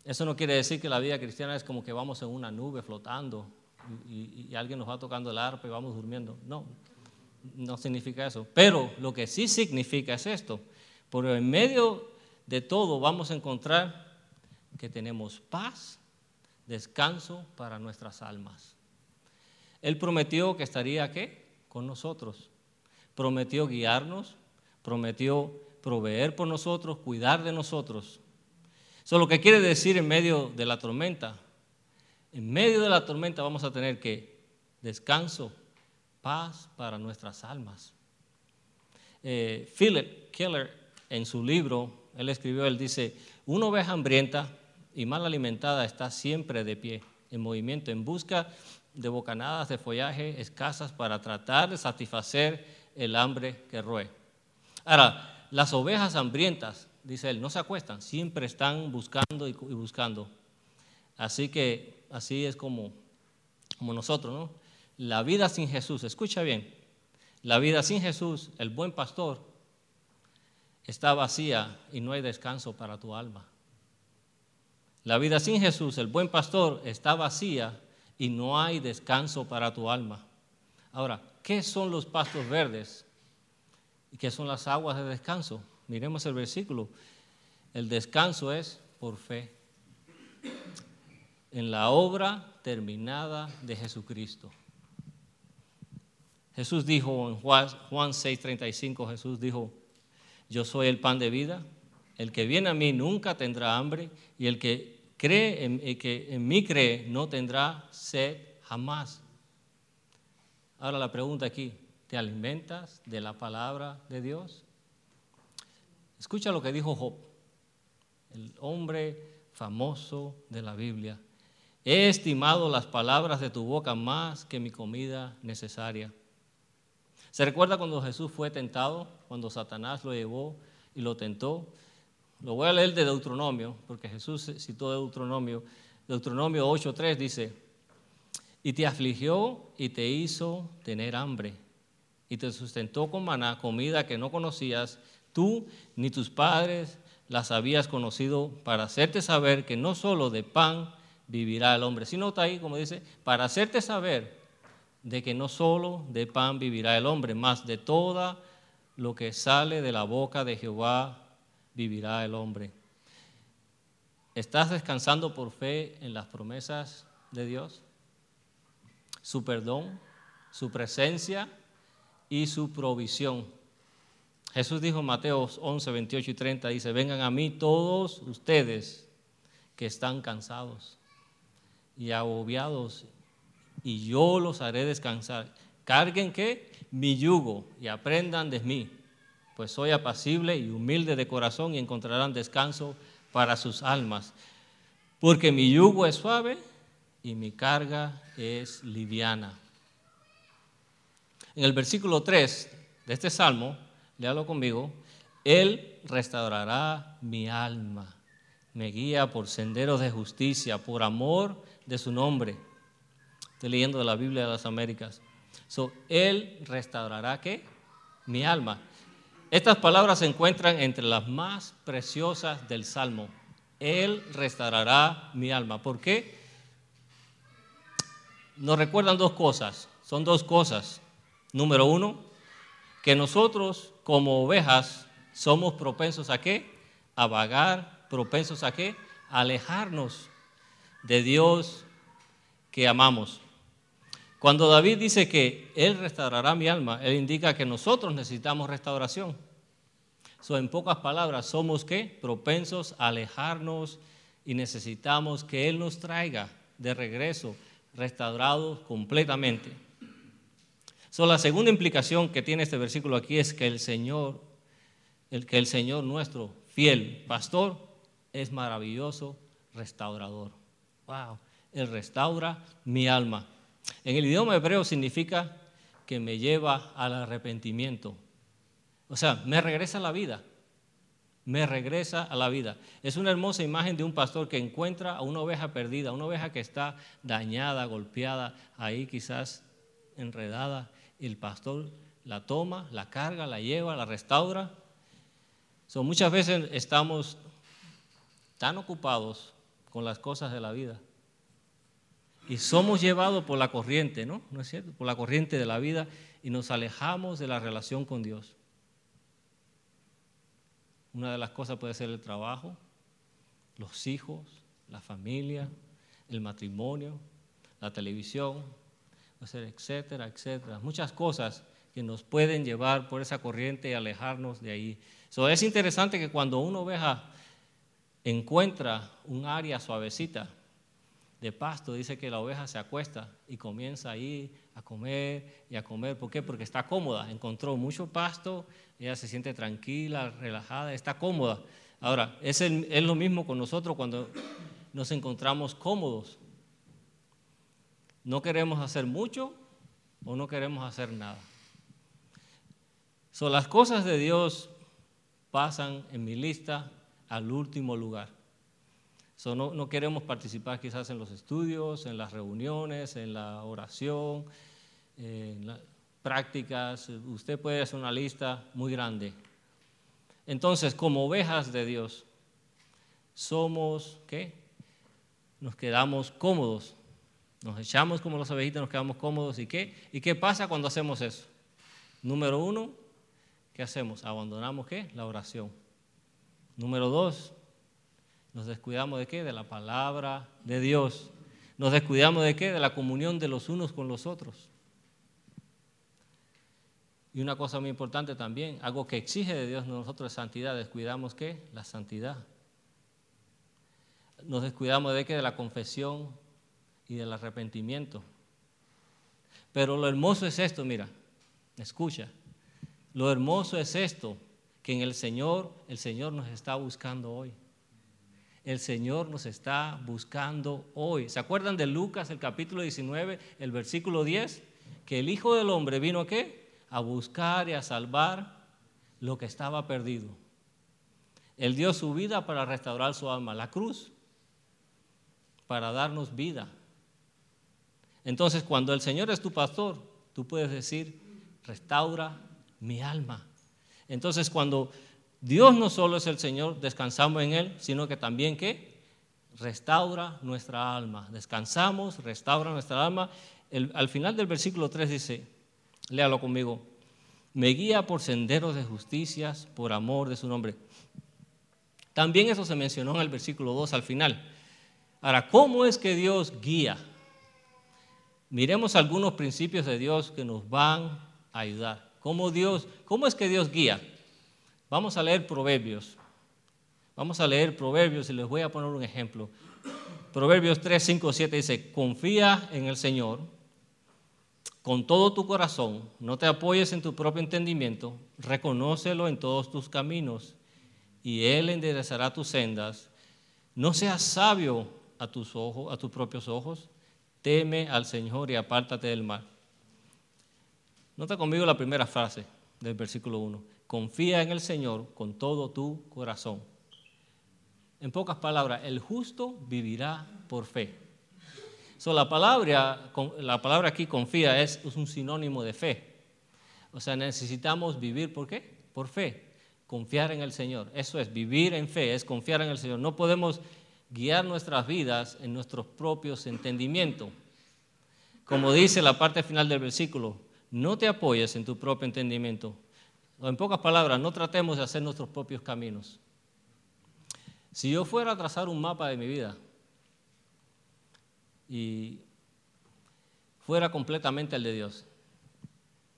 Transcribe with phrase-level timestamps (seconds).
[0.04, 2.82] Eso no quiere decir que la vida cristiana es como que vamos en una nube
[2.82, 3.46] flotando
[4.08, 6.36] y, alguien nos va tocando el arpa y vamos durmiendo.
[6.44, 6.64] No,
[7.54, 8.46] no significa eso.
[8.52, 10.60] Pero lo que sí significa es esto.
[11.08, 12.10] Por en medio
[12.46, 14.12] de todo vamos a encontrar
[14.76, 16.00] que tenemos paz,
[16.66, 18.74] descanso para nuestras almas.
[19.82, 21.46] Él prometió que estaría ¿qué?
[21.68, 22.51] con nosotros.
[23.14, 24.36] Prometió guiarnos,
[24.82, 25.52] prometió
[25.82, 28.20] proveer por nosotros, cuidar de nosotros.
[29.04, 31.36] Eso es lo que quiere decir en medio de la tormenta.
[32.32, 34.40] En medio de la tormenta vamos a tener que
[34.80, 35.52] descanso,
[36.20, 37.92] paz para nuestras almas.
[39.22, 40.70] Eh, Philip Keller,
[41.10, 43.16] en su libro, él escribió, él dice,
[43.46, 44.48] una oveja hambrienta
[44.94, 48.48] y mal alimentada está siempre de pie, en movimiento, en busca
[48.94, 54.08] de bocanadas de follaje escasas para tratar de satisfacer el hambre que roe.
[54.84, 60.28] Ahora, las ovejas hambrientas dice él, no se acuestan, siempre están buscando y, buscando.
[61.16, 62.92] Así que así es como,
[63.78, 64.50] como nosotros, ¿no?
[64.98, 66.72] La vida sin Jesús, escucha bien,
[67.42, 69.40] la vida sin Jesús, el buen pastor,
[70.84, 73.46] está vacía y no hay descanso para tu alma.
[75.04, 77.80] La vida sin Jesús, el buen pastor, está vacía
[78.18, 80.24] y no hay descanso para tu alma.
[80.92, 83.04] Ahora, ¿qué son los pastos verdes?
[84.10, 85.62] ¿Y qué son las aguas de descanso?
[85.88, 86.88] Miremos el versículo.
[87.74, 89.52] El descanso es por fe
[91.50, 94.50] en la obra terminada de Jesucristo.
[96.54, 99.72] Jesús dijo en Juan 6:35, Jesús dijo,
[100.48, 101.64] yo soy el pan de vida,
[102.18, 106.46] el que viene a mí nunca tendrá hambre y el que cree en, que en
[106.46, 109.22] mí cree no tendrá sed jamás.
[110.82, 111.72] Ahora la pregunta aquí,
[112.08, 114.64] ¿te alimentas de la palabra de Dios?
[116.18, 117.14] Escucha lo que dijo Job,
[118.34, 121.20] el hombre famoso de la Biblia.
[121.84, 126.12] He estimado las palabras de tu boca más que mi comida necesaria.
[127.30, 130.56] ¿Se recuerda cuando Jesús fue tentado, cuando Satanás lo llevó
[130.96, 131.68] y lo tentó?
[132.40, 135.62] Lo voy a leer de Deuteronomio, porque Jesús citó Deuteronomio.
[136.08, 137.61] Deuteronomio 8.3 dice,
[138.62, 141.54] y te afligió y te hizo tener hambre,
[142.28, 144.98] y te sustentó con maná, comida que no conocías,
[145.32, 145.66] Tú
[145.96, 150.90] ni tus padres las habías conocido para hacerte saber que no solo de pan
[151.26, 152.04] vivirá el hombre.
[152.04, 154.40] Si nota ahí, como dice, para hacerte saber
[155.02, 158.38] de que no solo de pan vivirá el hombre, más de toda
[158.96, 161.18] lo que sale de la boca de Jehová
[161.74, 162.70] vivirá el hombre.
[164.34, 167.82] ¿Estás descansando por fe en las promesas de Dios?
[169.22, 169.98] Su perdón,
[170.50, 171.48] su presencia
[172.28, 173.46] y su provisión.
[174.52, 179.08] Jesús dijo en Mateo 11, 28 y 30, dice, vengan a mí todos ustedes
[179.76, 180.98] que están cansados
[181.96, 183.06] y agobiados,
[183.82, 185.52] y yo los haré descansar.
[185.84, 188.90] Carguen que mi yugo y aprendan de mí,
[189.56, 192.94] pues soy apacible y humilde de corazón y encontrarán descanso
[193.32, 194.34] para sus almas,
[195.18, 196.58] porque mi yugo es suave
[197.22, 199.58] y mi carga es liviana.
[201.54, 202.70] En el versículo 3
[203.06, 203.76] de este salmo,
[204.18, 204.92] léalo conmigo,
[205.44, 208.14] Él restaurará mi alma,
[208.74, 212.56] me guía por senderos de justicia, por amor de su nombre.
[213.54, 215.20] Estoy leyendo de la Biblia de las Américas.
[215.68, 217.64] So, él restaurará qué?
[218.26, 218.80] Mi alma.
[219.50, 223.28] Estas palabras se encuentran entre las más preciosas del Salmo.
[223.78, 225.82] Él restaurará mi alma.
[225.82, 226.41] ¿Por qué?
[228.62, 229.88] Nos recuerdan dos cosas.
[230.04, 231.00] Son dos cosas.
[231.52, 232.20] Número uno,
[233.02, 236.72] que nosotros como ovejas somos propensos a qué?
[237.16, 238.94] A vagar propensos a qué?
[239.30, 240.28] A alejarnos
[241.02, 241.84] de Dios
[242.70, 243.40] que amamos.
[244.38, 249.36] Cuando David dice que Él restaurará mi alma, Él indica que nosotros necesitamos restauración.
[250.40, 252.16] So, en pocas palabras, somos qué?
[252.22, 253.98] Propensos a alejarnos
[254.44, 257.56] y necesitamos que Él nos traiga de regreso
[257.94, 259.70] restaurados completamente.
[261.10, 264.42] So, la segunda implicación que tiene este versículo aquí es que el Señor,
[265.30, 267.76] el, que el Señor nuestro fiel pastor
[268.32, 269.36] es maravilloso
[269.74, 270.52] restaurador.
[271.06, 271.38] Wow,
[271.72, 273.46] Él restaura mi alma.
[274.04, 275.58] En el idioma hebreo significa
[276.06, 278.16] que me lleva al arrepentimiento.
[279.08, 280.42] O sea, me regresa a la vida.
[281.44, 282.76] Me regresa a la vida.
[283.02, 286.52] Es una hermosa imagen de un pastor que encuentra a una oveja perdida, una oveja
[286.52, 289.64] que está dañada, golpeada, ahí quizás
[290.16, 290.90] enredada.
[291.18, 291.90] El pastor
[292.24, 294.70] la toma, la carga, la lleva, la restaura.
[295.86, 297.36] So, muchas veces estamos
[298.58, 299.52] tan ocupados
[299.90, 300.98] con las cosas de la vida
[302.48, 304.42] y somos llevados por la corriente, ¿no?
[304.50, 304.92] ¿No es cierto?
[304.92, 306.06] Por la corriente de la vida
[306.42, 308.54] y nos alejamos de la relación con Dios.
[311.14, 312.76] Una de las cosas puede ser el trabajo,
[313.76, 314.46] los hijos,
[314.88, 315.68] la familia,
[316.28, 317.18] el matrimonio,
[317.80, 318.64] la televisión,
[319.40, 320.78] etcétera, etcétera.
[320.78, 321.64] Muchas cosas
[321.94, 324.98] que nos pueden llevar por esa corriente y alejarnos de ahí.
[325.28, 327.30] So, es interesante que cuando una oveja
[328.24, 330.48] encuentra un área suavecita,
[331.42, 335.84] de pasto, dice que la oveja se acuesta y comienza ahí a comer y a
[335.84, 336.18] comer.
[336.18, 336.42] ¿Por qué?
[336.42, 338.66] Porque está cómoda, encontró mucho pasto,
[338.98, 341.60] ella se siente tranquila, relajada, está cómoda.
[342.00, 344.30] Ahora, es, es lo mismo con nosotros cuando
[344.92, 346.38] nos encontramos cómodos.
[348.24, 349.52] No queremos hacer mucho
[350.24, 351.38] o no queremos hacer nada.
[353.30, 354.70] So, las cosas de Dios
[355.50, 356.90] pasan en mi lista
[357.28, 358.28] al último lugar
[359.56, 364.44] no, queremos participar quizás en los estudios, en las reuniones, en la oración,
[366.22, 367.08] prácticas.
[367.08, 369.32] Usted puede hacer una lista muy grande.
[370.46, 372.24] Entonces, como ovejas de Dios,
[373.34, 374.52] somos, ¿qué?
[375.60, 376.94] Nos quedamos cómodos.
[377.62, 379.58] Nos echamos como las ovejitas, nos quedamos cómodos.
[379.58, 379.94] ¿Y qué?
[380.12, 381.46] ¿Y qué pasa cuando hacemos eso?
[382.22, 382.90] Número uno,
[383.72, 384.24] ¿qué hacemos?
[384.24, 385.08] Abandonamos qué?
[385.14, 385.70] La oración.
[386.76, 387.52] Número dos,
[388.52, 389.44] nos descuidamos de qué?
[389.44, 391.30] De la palabra de Dios.
[391.78, 392.72] Nos descuidamos de qué?
[392.72, 394.68] De la comunión de los unos con los otros.
[397.34, 400.76] Y una cosa muy importante también, algo que exige de Dios nosotros es santidad.
[400.76, 401.68] ¿Descuidamos qué?
[401.72, 402.36] La santidad.
[404.44, 405.36] Nos descuidamos de qué?
[405.36, 406.30] De la confesión
[407.08, 408.22] y del arrepentimiento.
[409.72, 411.08] Pero lo hermoso es esto, mira,
[411.78, 412.28] escucha.
[413.14, 414.36] Lo hermoso es esto,
[414.82, 417.52] que en el Señor, el Señor nos está buscando hoy
[418.64, 421.28] el Señor nos está buscando hoy.
[421.28, 424.62] ¿Se acuerdan de Lucas, el capítulo 19, el versículo 10?
[425.04, 426.61] Que el Hijo del Hombre vino a qué?
[426.92, 428.62] A buscar y a salvar
[429.18, 430.28] lo que estaba perdido.
[431.56, 434.12] Él dio su vida para restaurar su alma, la cruz,
[435.66, 436.68] para darnos vida.
[438.24, 439.96] Entonces, cuando el Señor es tu pastor,
[440.32, 441.20] tú puedes decir,
[441.64, 442.38] restaura
[442.80, 443.46] mi alma.
[444.08, 444.90] Entonces, cuando
[445.40, 448.92] Dios no solo es el Señor, descansamos en Él, sino que también que
[449.58, 451.28] restaura nuestra alma.
[451.30, 453.30] Descansamos, restaura nuestra alma.
[453.94, 455.48] al final del versículo 3 dice,
[456.08, 456.80] léalo conmigo,
[457.54, 460.74] me guía por senderos de justicias por amor de su nombre.
[462.14, 464.42] También eso se mencionó en el versículo 2 al final.
[465.20, 466.96] Ahora, ¿cómo es que Dios guía?
[468.50, 471.18] Miremos algunos principios de Dios que nos van
[471.52, 472.10] a ayudar.
[472.20, 474.00] ¿Cómo, Dios, cómo es que Dios guía?
[474.90, 476.16] Vamos a leer Proverbios.
[477.16, 479.48] Vamos a leer Proverbios y les voy a poner un ejemplo.
[480.32, 483.40] Proverbios 3, 5, 7 dice, confía en el Señor
[484.82, 489.88] con todo tu corazón, no te apoyes en tu propio entendimiento, reconócelo en todos tus
[489.88, 490.54] caminos
[491.22, 493.08] y Él enderezará tus sendas.
[493.74, 496.90] No seas sabio a tus ojos, a tus propios ojos,
[497.42, 499.48] teme al Señor y apártate del mal.
[501.16, 502.44] Nota conmigo la primera frase
[502.80, 506.62] del versículo 1 confía en el Señor con todo tu corazón.
[508.00, 510.98] En pocas palabras, el justo vivirá por fe.
[512.06, 516.12] La, palabra, la palabra aquí confía es, es un sinónimo de fe.
[516.92, 518.78] O sea, necesitamos vivir por qué?
[518.92, 519.44] Por fe.
[519.86, 520.90] Confiar en el Señor.
[520.94, 522.98] Eso es, vivir en fe, es confiar en el Señor.
[522.98, 523.60] No podemos
[524.10, 527.30] guiar nuestras vidas en nuestros propios entendimientos.
[528.44, 530.36] Como dice la parte final del versículo,
[530.70, 532.74] no te apoyes en tu propio entendimiento,
[533.40, 536.18] en pocas palabras, no tratemos de hacer nuestros propios caminos.
[537.72, 539.56] Si yo fuera a trazar un mapa de mi vida
[541.72, 542.18] y
[543.64, 545.06] fuera completamente el de Dios,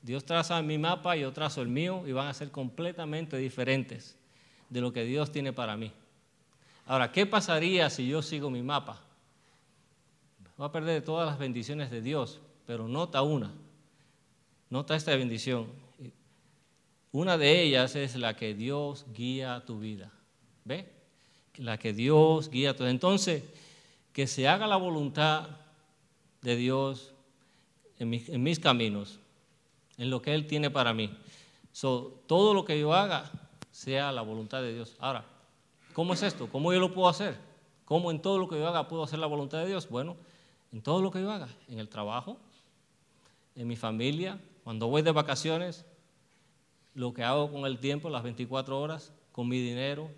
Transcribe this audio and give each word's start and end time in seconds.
Dios 0.02 0.24
traza 0.24 0.60
mi 0.62 0.78
mapa 0.78 1.14
yo 1.14 1.32
trazo 1.32 1.62
el 1.62 1.68
mío 1.68 2.02
y 2.08 2.10
van 2.10 2.26
a 2.26 2.34
ser 2.34 2.50
completamente 2.50 3.36
diferentes 3.36 4.16
de 4.68 4.80
lo 4.80 4.92
que 4.92 5.04
Dios 5.04 5.30
tiene 5.30 5.52
para 5.52 5.76
mí. 5.76 5.92
Ahora, 6.86 7.12
¿qué 7.12 7.24
pasaría 7.24 7.88
si 7.88 8.08
yo 8.08 8.20
sigo 8.20 8.50
mi 8.50 8.62
mapa? 8.62 9.00
Voy 10.56 10.66
a 10.66 10.72
perder 10.72 11.04
todas 11.04 11.28
las 11.28 11.38
bendiciones 11.38 11.88
de 11.88 12.02
Dios, 12.02 12.40
pero 12.66 12.88
nota 12.88 13.22
una, 13.22 13.52
nota 14.70 14.96
esta 14.96 15.14
bendición. 15.14 15.68
Una 17.12 17.38
de 17.38 17.62
ellas 17.62 17.94
es 17.94 18.16
la 18.16 18.34
que 18.34 18.54
Dios 18.54 19.06
guía 19.14 19.62
tu 19.64 19.78
vida. 19.78 20.10
¿Ve? 20.64 20.90
La 21.58 21.78
que 21.78 21.92
Dios 21.92 22.50
guía 22.50 22.74
tu 22.74 22.82
vida. 22.82 22.90
Entonces, 22.90 23.44
que 24.14 24.28
se 24.28 24.46
haga 24.46 24.66
la 24.68 24.76
voluntad 24.76 25.48
de 26.40 26.54
Dios 26.54 27.12
en 27.98 28.42
mis, 28.42 28.60
caminos, 28.60 29.18
en 29.98 30.08
lo 30.08 30.22
que 30.22 30.32
Él 30.34 30.46
tiene 30.46 30.70
para 30.70 30.94
mí. 30.94 31.10
todo 32.26 32.54
lo 32.54 32.64
que 32.64 32.78
yo 32.78 32.94
haga 32.94 33.30
sea 33.72 34.12
la 34.12 34.22
voluntad 34.22 34.62
de 34.62 34.72
Dios. 34.72 34.94
Ahora, 35.00 35.24
¿cómo 35.92 36.14
es 36.14 36.22
esto? 36.22 36.48
¿Cómo 36.48 36.72
yo 36.72 36.78
lo 36.78 36.94
puedo 36.94 37.08
hacer? 37.08 37.36
¿Cómo 37.84 38.12
en 38.12 38.22
todo 38.22 38.38
lo 38.38 38.48
que 38.48 38.56
yo 38.56 38.68
haga 38.68 38.86
puedo 38.86 39.02
hacer 39.02 39.18
la 39.18 39.26
voluntad 39.26 39.58
de 39.58 39.66
Dios? 39.66 39.88
Bueno, 39.88 40.16
en 40.72 40.80
todo 40.80 41.02
lo 41.02 41.10
que 41.10 41.20
yo 41.20 41.32
haga, 41.32 41.48
en 41.68 41.80
el 41.80 41.88
trabajo, 41.88 42.38
en 43.56 43.66
mi 43.66 43.74
familia, 43.74 44.38
cuando 44.62 44.86
voy 44.86 45.02
de 45.02 45.10
vacaciones, 45.10 45.84
lo 46.94 47.12
que 47.12 47.24
hago 47.24 47.50
con 47.50 47.66
el 47.66 47.80
tiempo, 47.80 48.08
las 48.10 48.22
24 48.22 48.80
horas, 48.80 49.12
con 49.32 49.48
mi 49.48 49.58
dinero, 49.58 50.08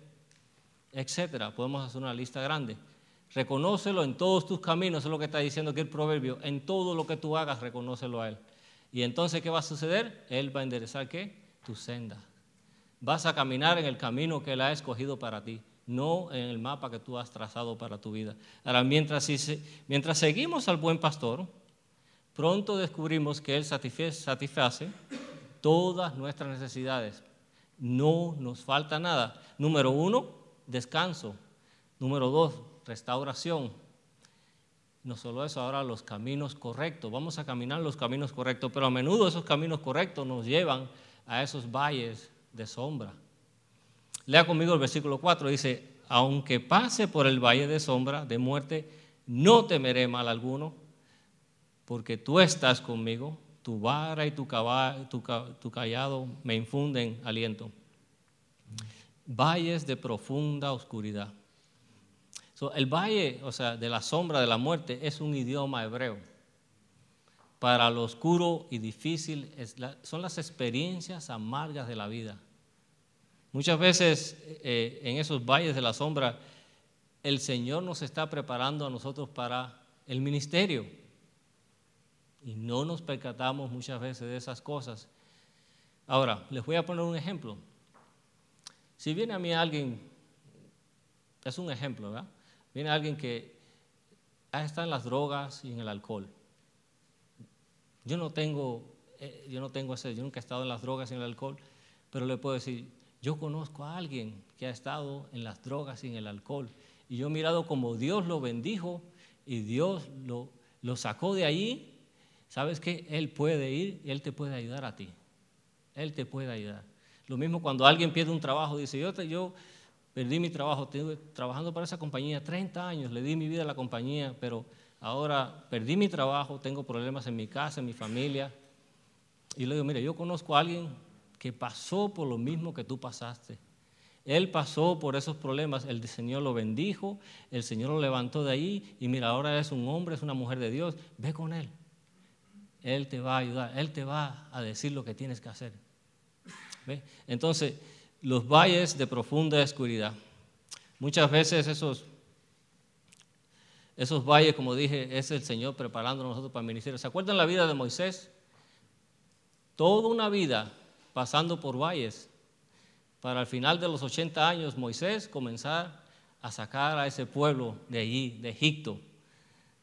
etcétera. 0.91 1.55
Podemos 1.55 1.83
hacer 1.83 1.99
una 1.99 2.13
lista 2.13 2.41
grande. 2.41 2.77
Reconócelo 3.33 4.03
en 4.03 4.15
todos 4.15 4.45
tus 4.45 4.59
caminos, 4.59 5.03
es 5.03 5.11
lo 5.11 5.19
que 5.19 5.25
está 5.25 5.39
diciendo 5.39 5.71
aquí 5.71 5.81
el 5.81 5.89
proverbio. 5.89 6.39
En 6.41 6.65
todo 6.65 6.95
lo 6.95 7.05
que 7.05 7.17
tú 7.17 7.37
hagas, 7.37 7.59
reconócelo 7.59 8.21
a 8.21 8.29
Él. 8.29 8.37
Y 8.91 9.01
entonces, 9.03 9.41
¿qué 9.41 9.49
va 9.49 9.59
a 9.59 9.63
suceder? 9.63 10.25
Él 10.29 10.55
va 10.55 10.61
a 10.61 10.63
enderezar 10.63 11.09
qué? 11.09 11.35
Tu 11.65 11.75
senda. 11.75 12.17
Vas 12.99 13.25
a 13.25 13.35
caminar 13.35 13.77
en 13.77 13.85
el 13.85 13.97
camino 13.97 14.41
que 14.41 14.53
Él 14.53 14.61
ha 14.61 14.71
escogido 14.71 15.19
para 15.19 15.43
ti, 15.43 15.61
no 15.85 16.31
en 16.31 16.45
el 16.45 16.57
mapa 16.57 16.89
que 16.89 16.99
tú 16.99 17.17
has 17.17 17.29
trazado 17.29 17.77
para 17.77 17.99
tu 17.99 18.11
vida. 18.11 18.35
Ahora, 18.63 18.83
mientras, 18.83 19.29
mientras 19.87 20.17
seguimos 20.17 20.67
al 20.67 20.77
buen 20.77 20.97
pastor, 20.97 21.45
pronto 22.33 22.77
descubrimos 22.77 23.41
que 23.41 23.57
Él 23.57 23.65
satisface 23.65 24.89
todas 25.61 26.15
nuestras 26.15 26.49
necesidades. 26.49 27.23
No 27.77 28.35
nos 28.39 28.61
falta 28.61 28.99
nada. 28.99 29.39
Número 29.57 29.91
uno, 29.91 30.29
descanso. 30.65 31.35
Número 31.99 32.29
dos, 32.29 32.53
restauración. 32.87 33.71
No 35.03 35.15
solo 35.15 35.45
eso, 35.45 35.61
ahora 35.61 35.83
los 35.83 36.01
caminos 36.01 36.55
correctos. 36.55 37.11
Vamos 37.11 37.37
a 37.39 37.45
caminar 37.45 37.81
los 37.81 37.95
caminos 37.95 38.33
correctos, 38.33 38.71
pero 38.73 38.87
a 38.87 38.89
menudo 38.89 39.27
esos 39.27 39.45
caminos 39.45 39.79
correctos 39.79 40.25
nos 40.25 40.45
llevan 40.45 40.89
a 41.25 41.43
esos 41.43 41.71
valles 41.71 42.31
de 42.51 42.65
sombra. 42.65 43.13
Lea 44.25 44.45
conmigo 44.45 44.73
el 44.73 44.79
versículo 44.79 45.19
4, 45.19 45.49
dice, 45.49 45.97
aunque 46.09 46.59
pase 46.59 47.07
por 47.07 47.27
el 47.27 47.39
valle 47.39 47.67
de 47.67 47.79
sombra, 47.79 48.25
de 48.25 48.37
muerte, 48.37 48.89
no 49.25 49.65
temeré 49.65 50.07
mal 50.07 50.27
alguno, 50.27 50.73
porque 51.85 52.17
tú 52.17 52.39
estás 52.39 52.81
conmigo, 52.81 53.37
tu 53.61 53.79
vara 53.79 54.25
y 54.25 54.31
tu, 54.31 54.47
callado 55.71 56.27
me 56.43 56.55
infunden 56.55 57.19
aliento. 57.23 57.71
Valles 59.25 59.85
de 59.85 59.95
profunda 59.95 60.71
oscuridad. 60.73 61.33
El 62.75 62.87
valle, 62.87 63.39
o 63.43 63.51
sea, 63.51 63.77
de 63.77 63.89
la 63.89 64.01
sombra 64.01 64.41
de 64.41 64.47
la 64.47 64.57
muerte 64.57 64.99
es 65.03 65.21
un 65.21 65.35
idioma 65.35 65.83
hebreo. 65.83 66.17
Para 67.59 67.89
lo 67.89 68.03
oscuro 68.03 68.67
y 68.69 68.79
difícil 68.79 69.51
son 70.03 70.21
las 70.21 70.37
experiencias 70.37 71.29
amargas 71.29 71.87
de 71.87 71.95
la 71.95 72.07
vida. 72.07 72.39
Muchas 73.51 73.79
veces 73.79 74.37
eh, 74.63 74.99
en 75.03 75.17
esos 75.17 75.45
valles 75.45 75.75
de 75.75 75.81
la 75.81 75.93
sombra, 75.93 76.39
el 77.23 77.39
Señor 77.39 77.83
nos 77.83 78.01
está 78.01 78.29
preparando 78.29 78.85
a 78.85 78.89
nosotros 78.89 79.29
para 79.29 79.81
el 80.05 80.21
ministerio 80.21 80.85
y 82.43 82.55
no 82.55 82.85
nos 82.85 83.01
percatamos 83.01 83.71
muchas 83.71 83.99
veces 83.99 84.27
de 84.27 84.37
esas 84.37 84.61
cosas. 84.61 85.07
Ahora, 86.05 86.45
les 86.49 86.65
voy 86.65 86.75
a 86.75 86.85
poner 86.85 87.03
un 87.03 87.15
ejemplo. 87.15 87.57
Si 88.95 89.13
viene 89.13 89.33
a 89.33 89.39
mí 89.39 89.53
alguien, 89.53 89.99
es 91.43 91.57
un 91.57 91.71
ejemplo, 91.71 92.11
¿verdad? 92.11 92.27
Viene 92.77 92.91
alguien 92.91 93.17
que 93.17 93.57
está 94.53 94.83
en 94.83 94.91
las 94.91 95.03
drogas 95.03 95.65
y 95.65 95.71
en 95.71 95.79
el 95.79 95.87
alcohol. 95.87 96.27
Yo 98.05 98.17
no 98.17 98.29
tengo, 98.29 98.93
eh, 99.19 99.47
yo 99.49 99.61
no 99.61 99.71
tengo 99.71 99.95
ese, 99.95 100.13
yo 100.13 100.21
nunca 100.21 100.39
he 100.39 100.41
estado 100.41 100.61
en 100.61 100.69
las 100.69 100.83
drogas 100.83 101.09
y 101.09 101.15
en 101.15 101.21
el 101.21 101.25
alcohol, 101.25 101.57
pero 102.11 102.27
le 102.27 102.37
puedo 102.37 102.53
decir, 102.53 102.87
yo 103.19 103.39
conozco 103.39 103.83
a 103.83 103.97
alguien 103.97 104.43
que 104.59 104.67
ha 104.67 104.69
estado 104.69 105.27
en 105.33 105.43
las 105.43 105.63
drogas 105.63 106.03
y 106.03 106.09
en 106.09 106.17
el 106.17 106.27
alcohol. 106.27 106.69
Y 107.09 107.17
yo 107.17 107.25
he 107.25 107.29
mirado 107.31 107.65
como 107.65 107.95
Dios 107.95 108.27
lo 108.27 108.41
bendijo 108.41 109.01
y 109.47 109.61
Dios 109.61 110.07
lo, 110.27 110.47
lo 110.83 110.95
sacó 110.97 111.33
de 111.33 111.45
allí 111.45 111.95
¿Sabes 112.47 112.79
qué? 112.79 113.07
Él 113.09 113.29
puede 113.29 113.71
ir 113.71 114.01
y 114.03 114.11
Él 114.11 114.21
te 114.21 114.31
puede 114.31 114.53
ayudar 114.53 114.85
a 114.85 114.95
ti. 114.95 115.09
Él 115.95 116.13
te 116.13 116.27
puede 116.27 116.51
ayudar. 116.51 116.83
Lo 117.25 117.37
mismo 117.37 117.59
cuando 117.59 117.87
alguien 117.87 118.13
pierde 118.13 118.31
un 118.31 118.39
trabajo, 118.39 118.77
dice, 118.77 118.99
yo, 118.99 119.11
yo 119.23 119.53
perdí 120.17 120.39
mi 120.39 120.49
trabajo, 120.49 120.85
estuve 120.85 121.15
trabajando 121.15 121.71
para 121.71 121.83
esa 121.83 121.99
compañía 121.99 122.43
30 122.43 122.89
años, 122.89 123.11
le 123.11 123.21
di 123.21 123.35
mi 123.35 123.47
vida 123.47 123.61
a 123.61 123.65
la 123.65 123.75
compañía, 123.75 124.35
pero 124.39 124.65
ahora 124.99 125.67
perdí 125.69 125.95
mi 125.95 126.07
trabajo, 126.09 126.59
tengo 126.59 126.81
problemas 126.81 127.27
en 127.27 127.35
mi 127.35 127.45
casa, 127.45 127.81
en 127.81 127.85
mi 127.85 127.93
familia. 127.93 128.51
Y 129.55 129.67
le 129.67 129.75
digo, 129.75 129.85
mire, 129.85 130.01
yo 130.01 130.15
conozco 130.15 130.55
a 130.55 130.61
alguien 130.61 130.89
que 131.37 131.53
pasó 131.53 132.09
por 132.09 132.27
lo 132.27 132.39
mismo 132.39 132.73
que 132.73 132.83
tú 132.83 132.99
pasaste. 132.99 133.59
Él 134.25 134.49
pasó 134.49 134.97
por 134.97 135.15
esos 135.15 135.35
problemas, 135.35 135.85
el 135.85 136.07
Señor 136.07 136.41
lo 136.41 136.55
bendijo, 136.55 137.19
el 137.51 137.61
Señor 137.61 137.91
lo 137.91 138.01
levantó 138.01 138.43
de 138.43 138.53
ahí 138.53 138.97
y 138.99 139.09
mira, 139.09 139.27
ahora 139.27 139.59
es 139.59 139.71
un 139.71 139.87
hombre, 139.87 140.15
es 140.15 140.23
una 140.23 140.33
mujer 140.33 140.57
de 140.57 140.71
Dios, 140.71 140.95
ve 141.19 141.31
con 141.31 141.53
Él. 141.53 141.69
Él 142.81 143.07
te 143.07 143.19
va 143.19 143.35
a 143.35 143.37
ayudar, 143.41 143.77
Él 143.77 143.93
te 143.93 144.03
va 144.03 144.49
a 144.51 144.63
decir 144.63 144.93
lo 144.93 145.05
que 145.05 145.13
tienes 145.13 145.39
que 145.41 145.49
hacer. 145.49 145.73
Entonces, 147.27 147.75
los 148.27 148.45
valles 148.45 148.97
de 148.97 149.07
profunda 149.07 149.63
oscuridad. 149.63 150.11
Muchas 150.99 151.31
veces 151.31 151.65
esos, 151.65 152.03
esos 153.95 154.25
valles, 154.25 154.53
como 154.53 154.75
dije, 154.75 155.17
es 155.17 155.31
el 155.31 155.41
Señor 155.41 155.77
preparando 155.77 156.25
a 156.25 156.27
nosotros 156.27 156.51
para 156.51 156.59
el 156.59 156.67
ministerio. 156.67 156.97
¿Se 156.97 157.07
acuerdan 157.07 157.37
la 157.37 157.45
vida 157.45 157.65
de 157.65 157.73
Moisés? 157.73 158.29
Toda 159.77 160.09
una 160.09 160.27
vida 160.27 160.73
pasando 161.13 161.61
por 161.61 161.77
valles 161.77 162.29
para 163.21 163.39
al 163.39 163.47
final 163.47 163.79
de 163.79 163.87
los 163.87 164.03
80 164.03 164.45
años 164.45 164.77
Moisés 164.77 165.29
comenzar 165.29 166.03
a 166.41 166.51
sacar 166.51 166.97
a 166.97 167.07
ese 167.07 167.25
pueblo 167.25 167.77
de 167.87 167.99
allí, 167.99 168.37
de 168.41 168.49
Egipto. 168.49 168.99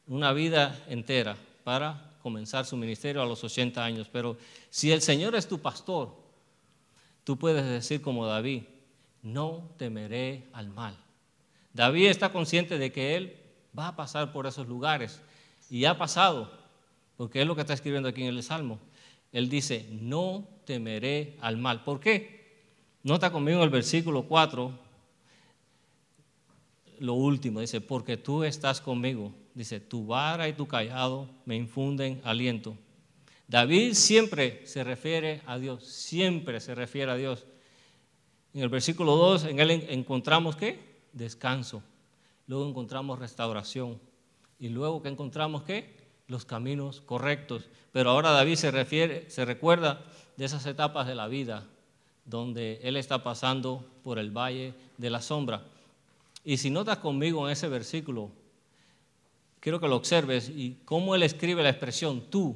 Una 0.05 0.33
vida 0.33 0.83
entera 0.87 1.35
para 1.63 2.11
comenzar 2.21 2.67
su 2.67 2.77
ministerio 2.77 3.23
a 3.23 3.25
los 3.25 3.43
80 3.43 3.83
años, 3.83 4.07
pero 4.11 4.37
si 4.69 4.91
el 4.91 5.01
Señor 5.01 5.33
es 5.33 5.47
tu 5.47 5.57
pastor, 5.57 6.24
tú 7.25 7.37
puedes 7.37 7.65
decir 7.65 8.01
como 8.01 8.25
David, 8.25 8.63
no 9.21 9.69
temeré 9.75 10.45
al 10.53 10.69
mal. 10.69 10.95
David 11.73 12.07
está 12.07 12.31
consciente 12.31 12.77
de 12.77 12.93
que 12.93 13.17
él 13.17 13.35
va 13.77 13.89
a 13.89 13.95
pasar 13.97 14.31
por 14.31 14.47
esos 14.47 14.69
lugares 14.69 15.21
y 15.69 15.83
ha 15.83 15.97
pasado, 15.97 16.49
porque 17.17 17.41
es 17.41 17.47
lo 17.47 17.55
que 17.55 17.61
está 17.61 17.73
escribiendo 17.73 18.07
aquí 18.07 18.21
en 18.21 18.29
el 18.29 18.41
Salmo. 18.41 18.79
Él 19.33 19.49
dice, 19.49 19.89
no 19.91 20.47
temeré 20.63 21.35
al 21.41 21.57
mal. 21.57 21.83
¿Por 21.83 21.99
qué? 21.99 22.63
Nota 23.03 23.29
conmigo 23.29 23.61
el 23.61 23.69
versículo 23.69 24.23
4, 24.23 24.71
lo 26.99 27.13
último, 27.13 27.59
dice, 27.59 27.81
porque 27.81 28.15
tú 28.15 28.45
estás 28.45 28.79
conmigo 28.79 29.33
dice, 29.55 29.79
tu 29.79 30.05
vara 30.05 30.47
y 30.47 30.53
tu 30.53 30.67
callado 30.67 31.27
me 31.45 31.55
infunden 31.55 32.21
aliento. 32.23 32.77
David 33.47 33.93
siempre 33.93 34.65
se 34.65 34.83
refiere 34.83 35.41
a 35.45 35.57
Dios, 35.57 35.85
siempre 35.85 36.59
se 36.59 36.73
refiere 36.73 37.11
a 37.11 37.15
Dios. 37.15 37.45
En 38.53 38.61
el 38.61 38.69
versículo 38.69 39.15
2, 39.15 39.45
en 39.45 39.59
él 39.59 39.71
encontramos 39.89 40.55
qué? 40.55 40.79
Descanso. 41.13 41.83
Luego 42.47 42.67
encontramos 42.67 43.19
restauración. 43.19 43.99
Y 44.59 44.69
luego 44.69 45.01
que 45.01 45.09
encontramos 45.09 45.63
qué? 45.63 45.95
Los 46.27 46.45
caminos 46.45 47.01
correctos. 47.01 47.65
Pero 47.91 48.09
ahora 48.09 48.31
David 48.31 48.55
se 48.55 48.71
refiere, 48.71 49.29
se 49.29 49.45
recuerda 49.45 50.03
de 50.37 50.45
esas 50.45 50.65
etapas 50.65 51.07
de 51.07 51.15
la 51.15 51.27
vida 51.27 51.65
donde 52.25 52.79
él 52.83 52.97
está 52.97 53.23
pasando 53.23 53.85
por 54.03 54.17
el 54.17 54.31
valle 54.31 54.73
de 54.97 55.09
la 55.09 55.21
sombra. 55.21 55.63
Y 56.43 56.57
si 56.57 56.69
notas 56.69 56.97
conmigo 56.97 57.45
en 57.45 57.53
ese 57.53 57.67
versículo, 57.67 58.31
quiero 59.59 59.79
que 59.79 59.87
lo 59.87 59.95
observes 59.95 60.49
y 60.49 60.77
cómo 60.85 61.15
él 61.15 61.23
escribe 61.23 61.63
la 61.63 61.69
expresión 61.69 62.21
tú, 62.29 62.55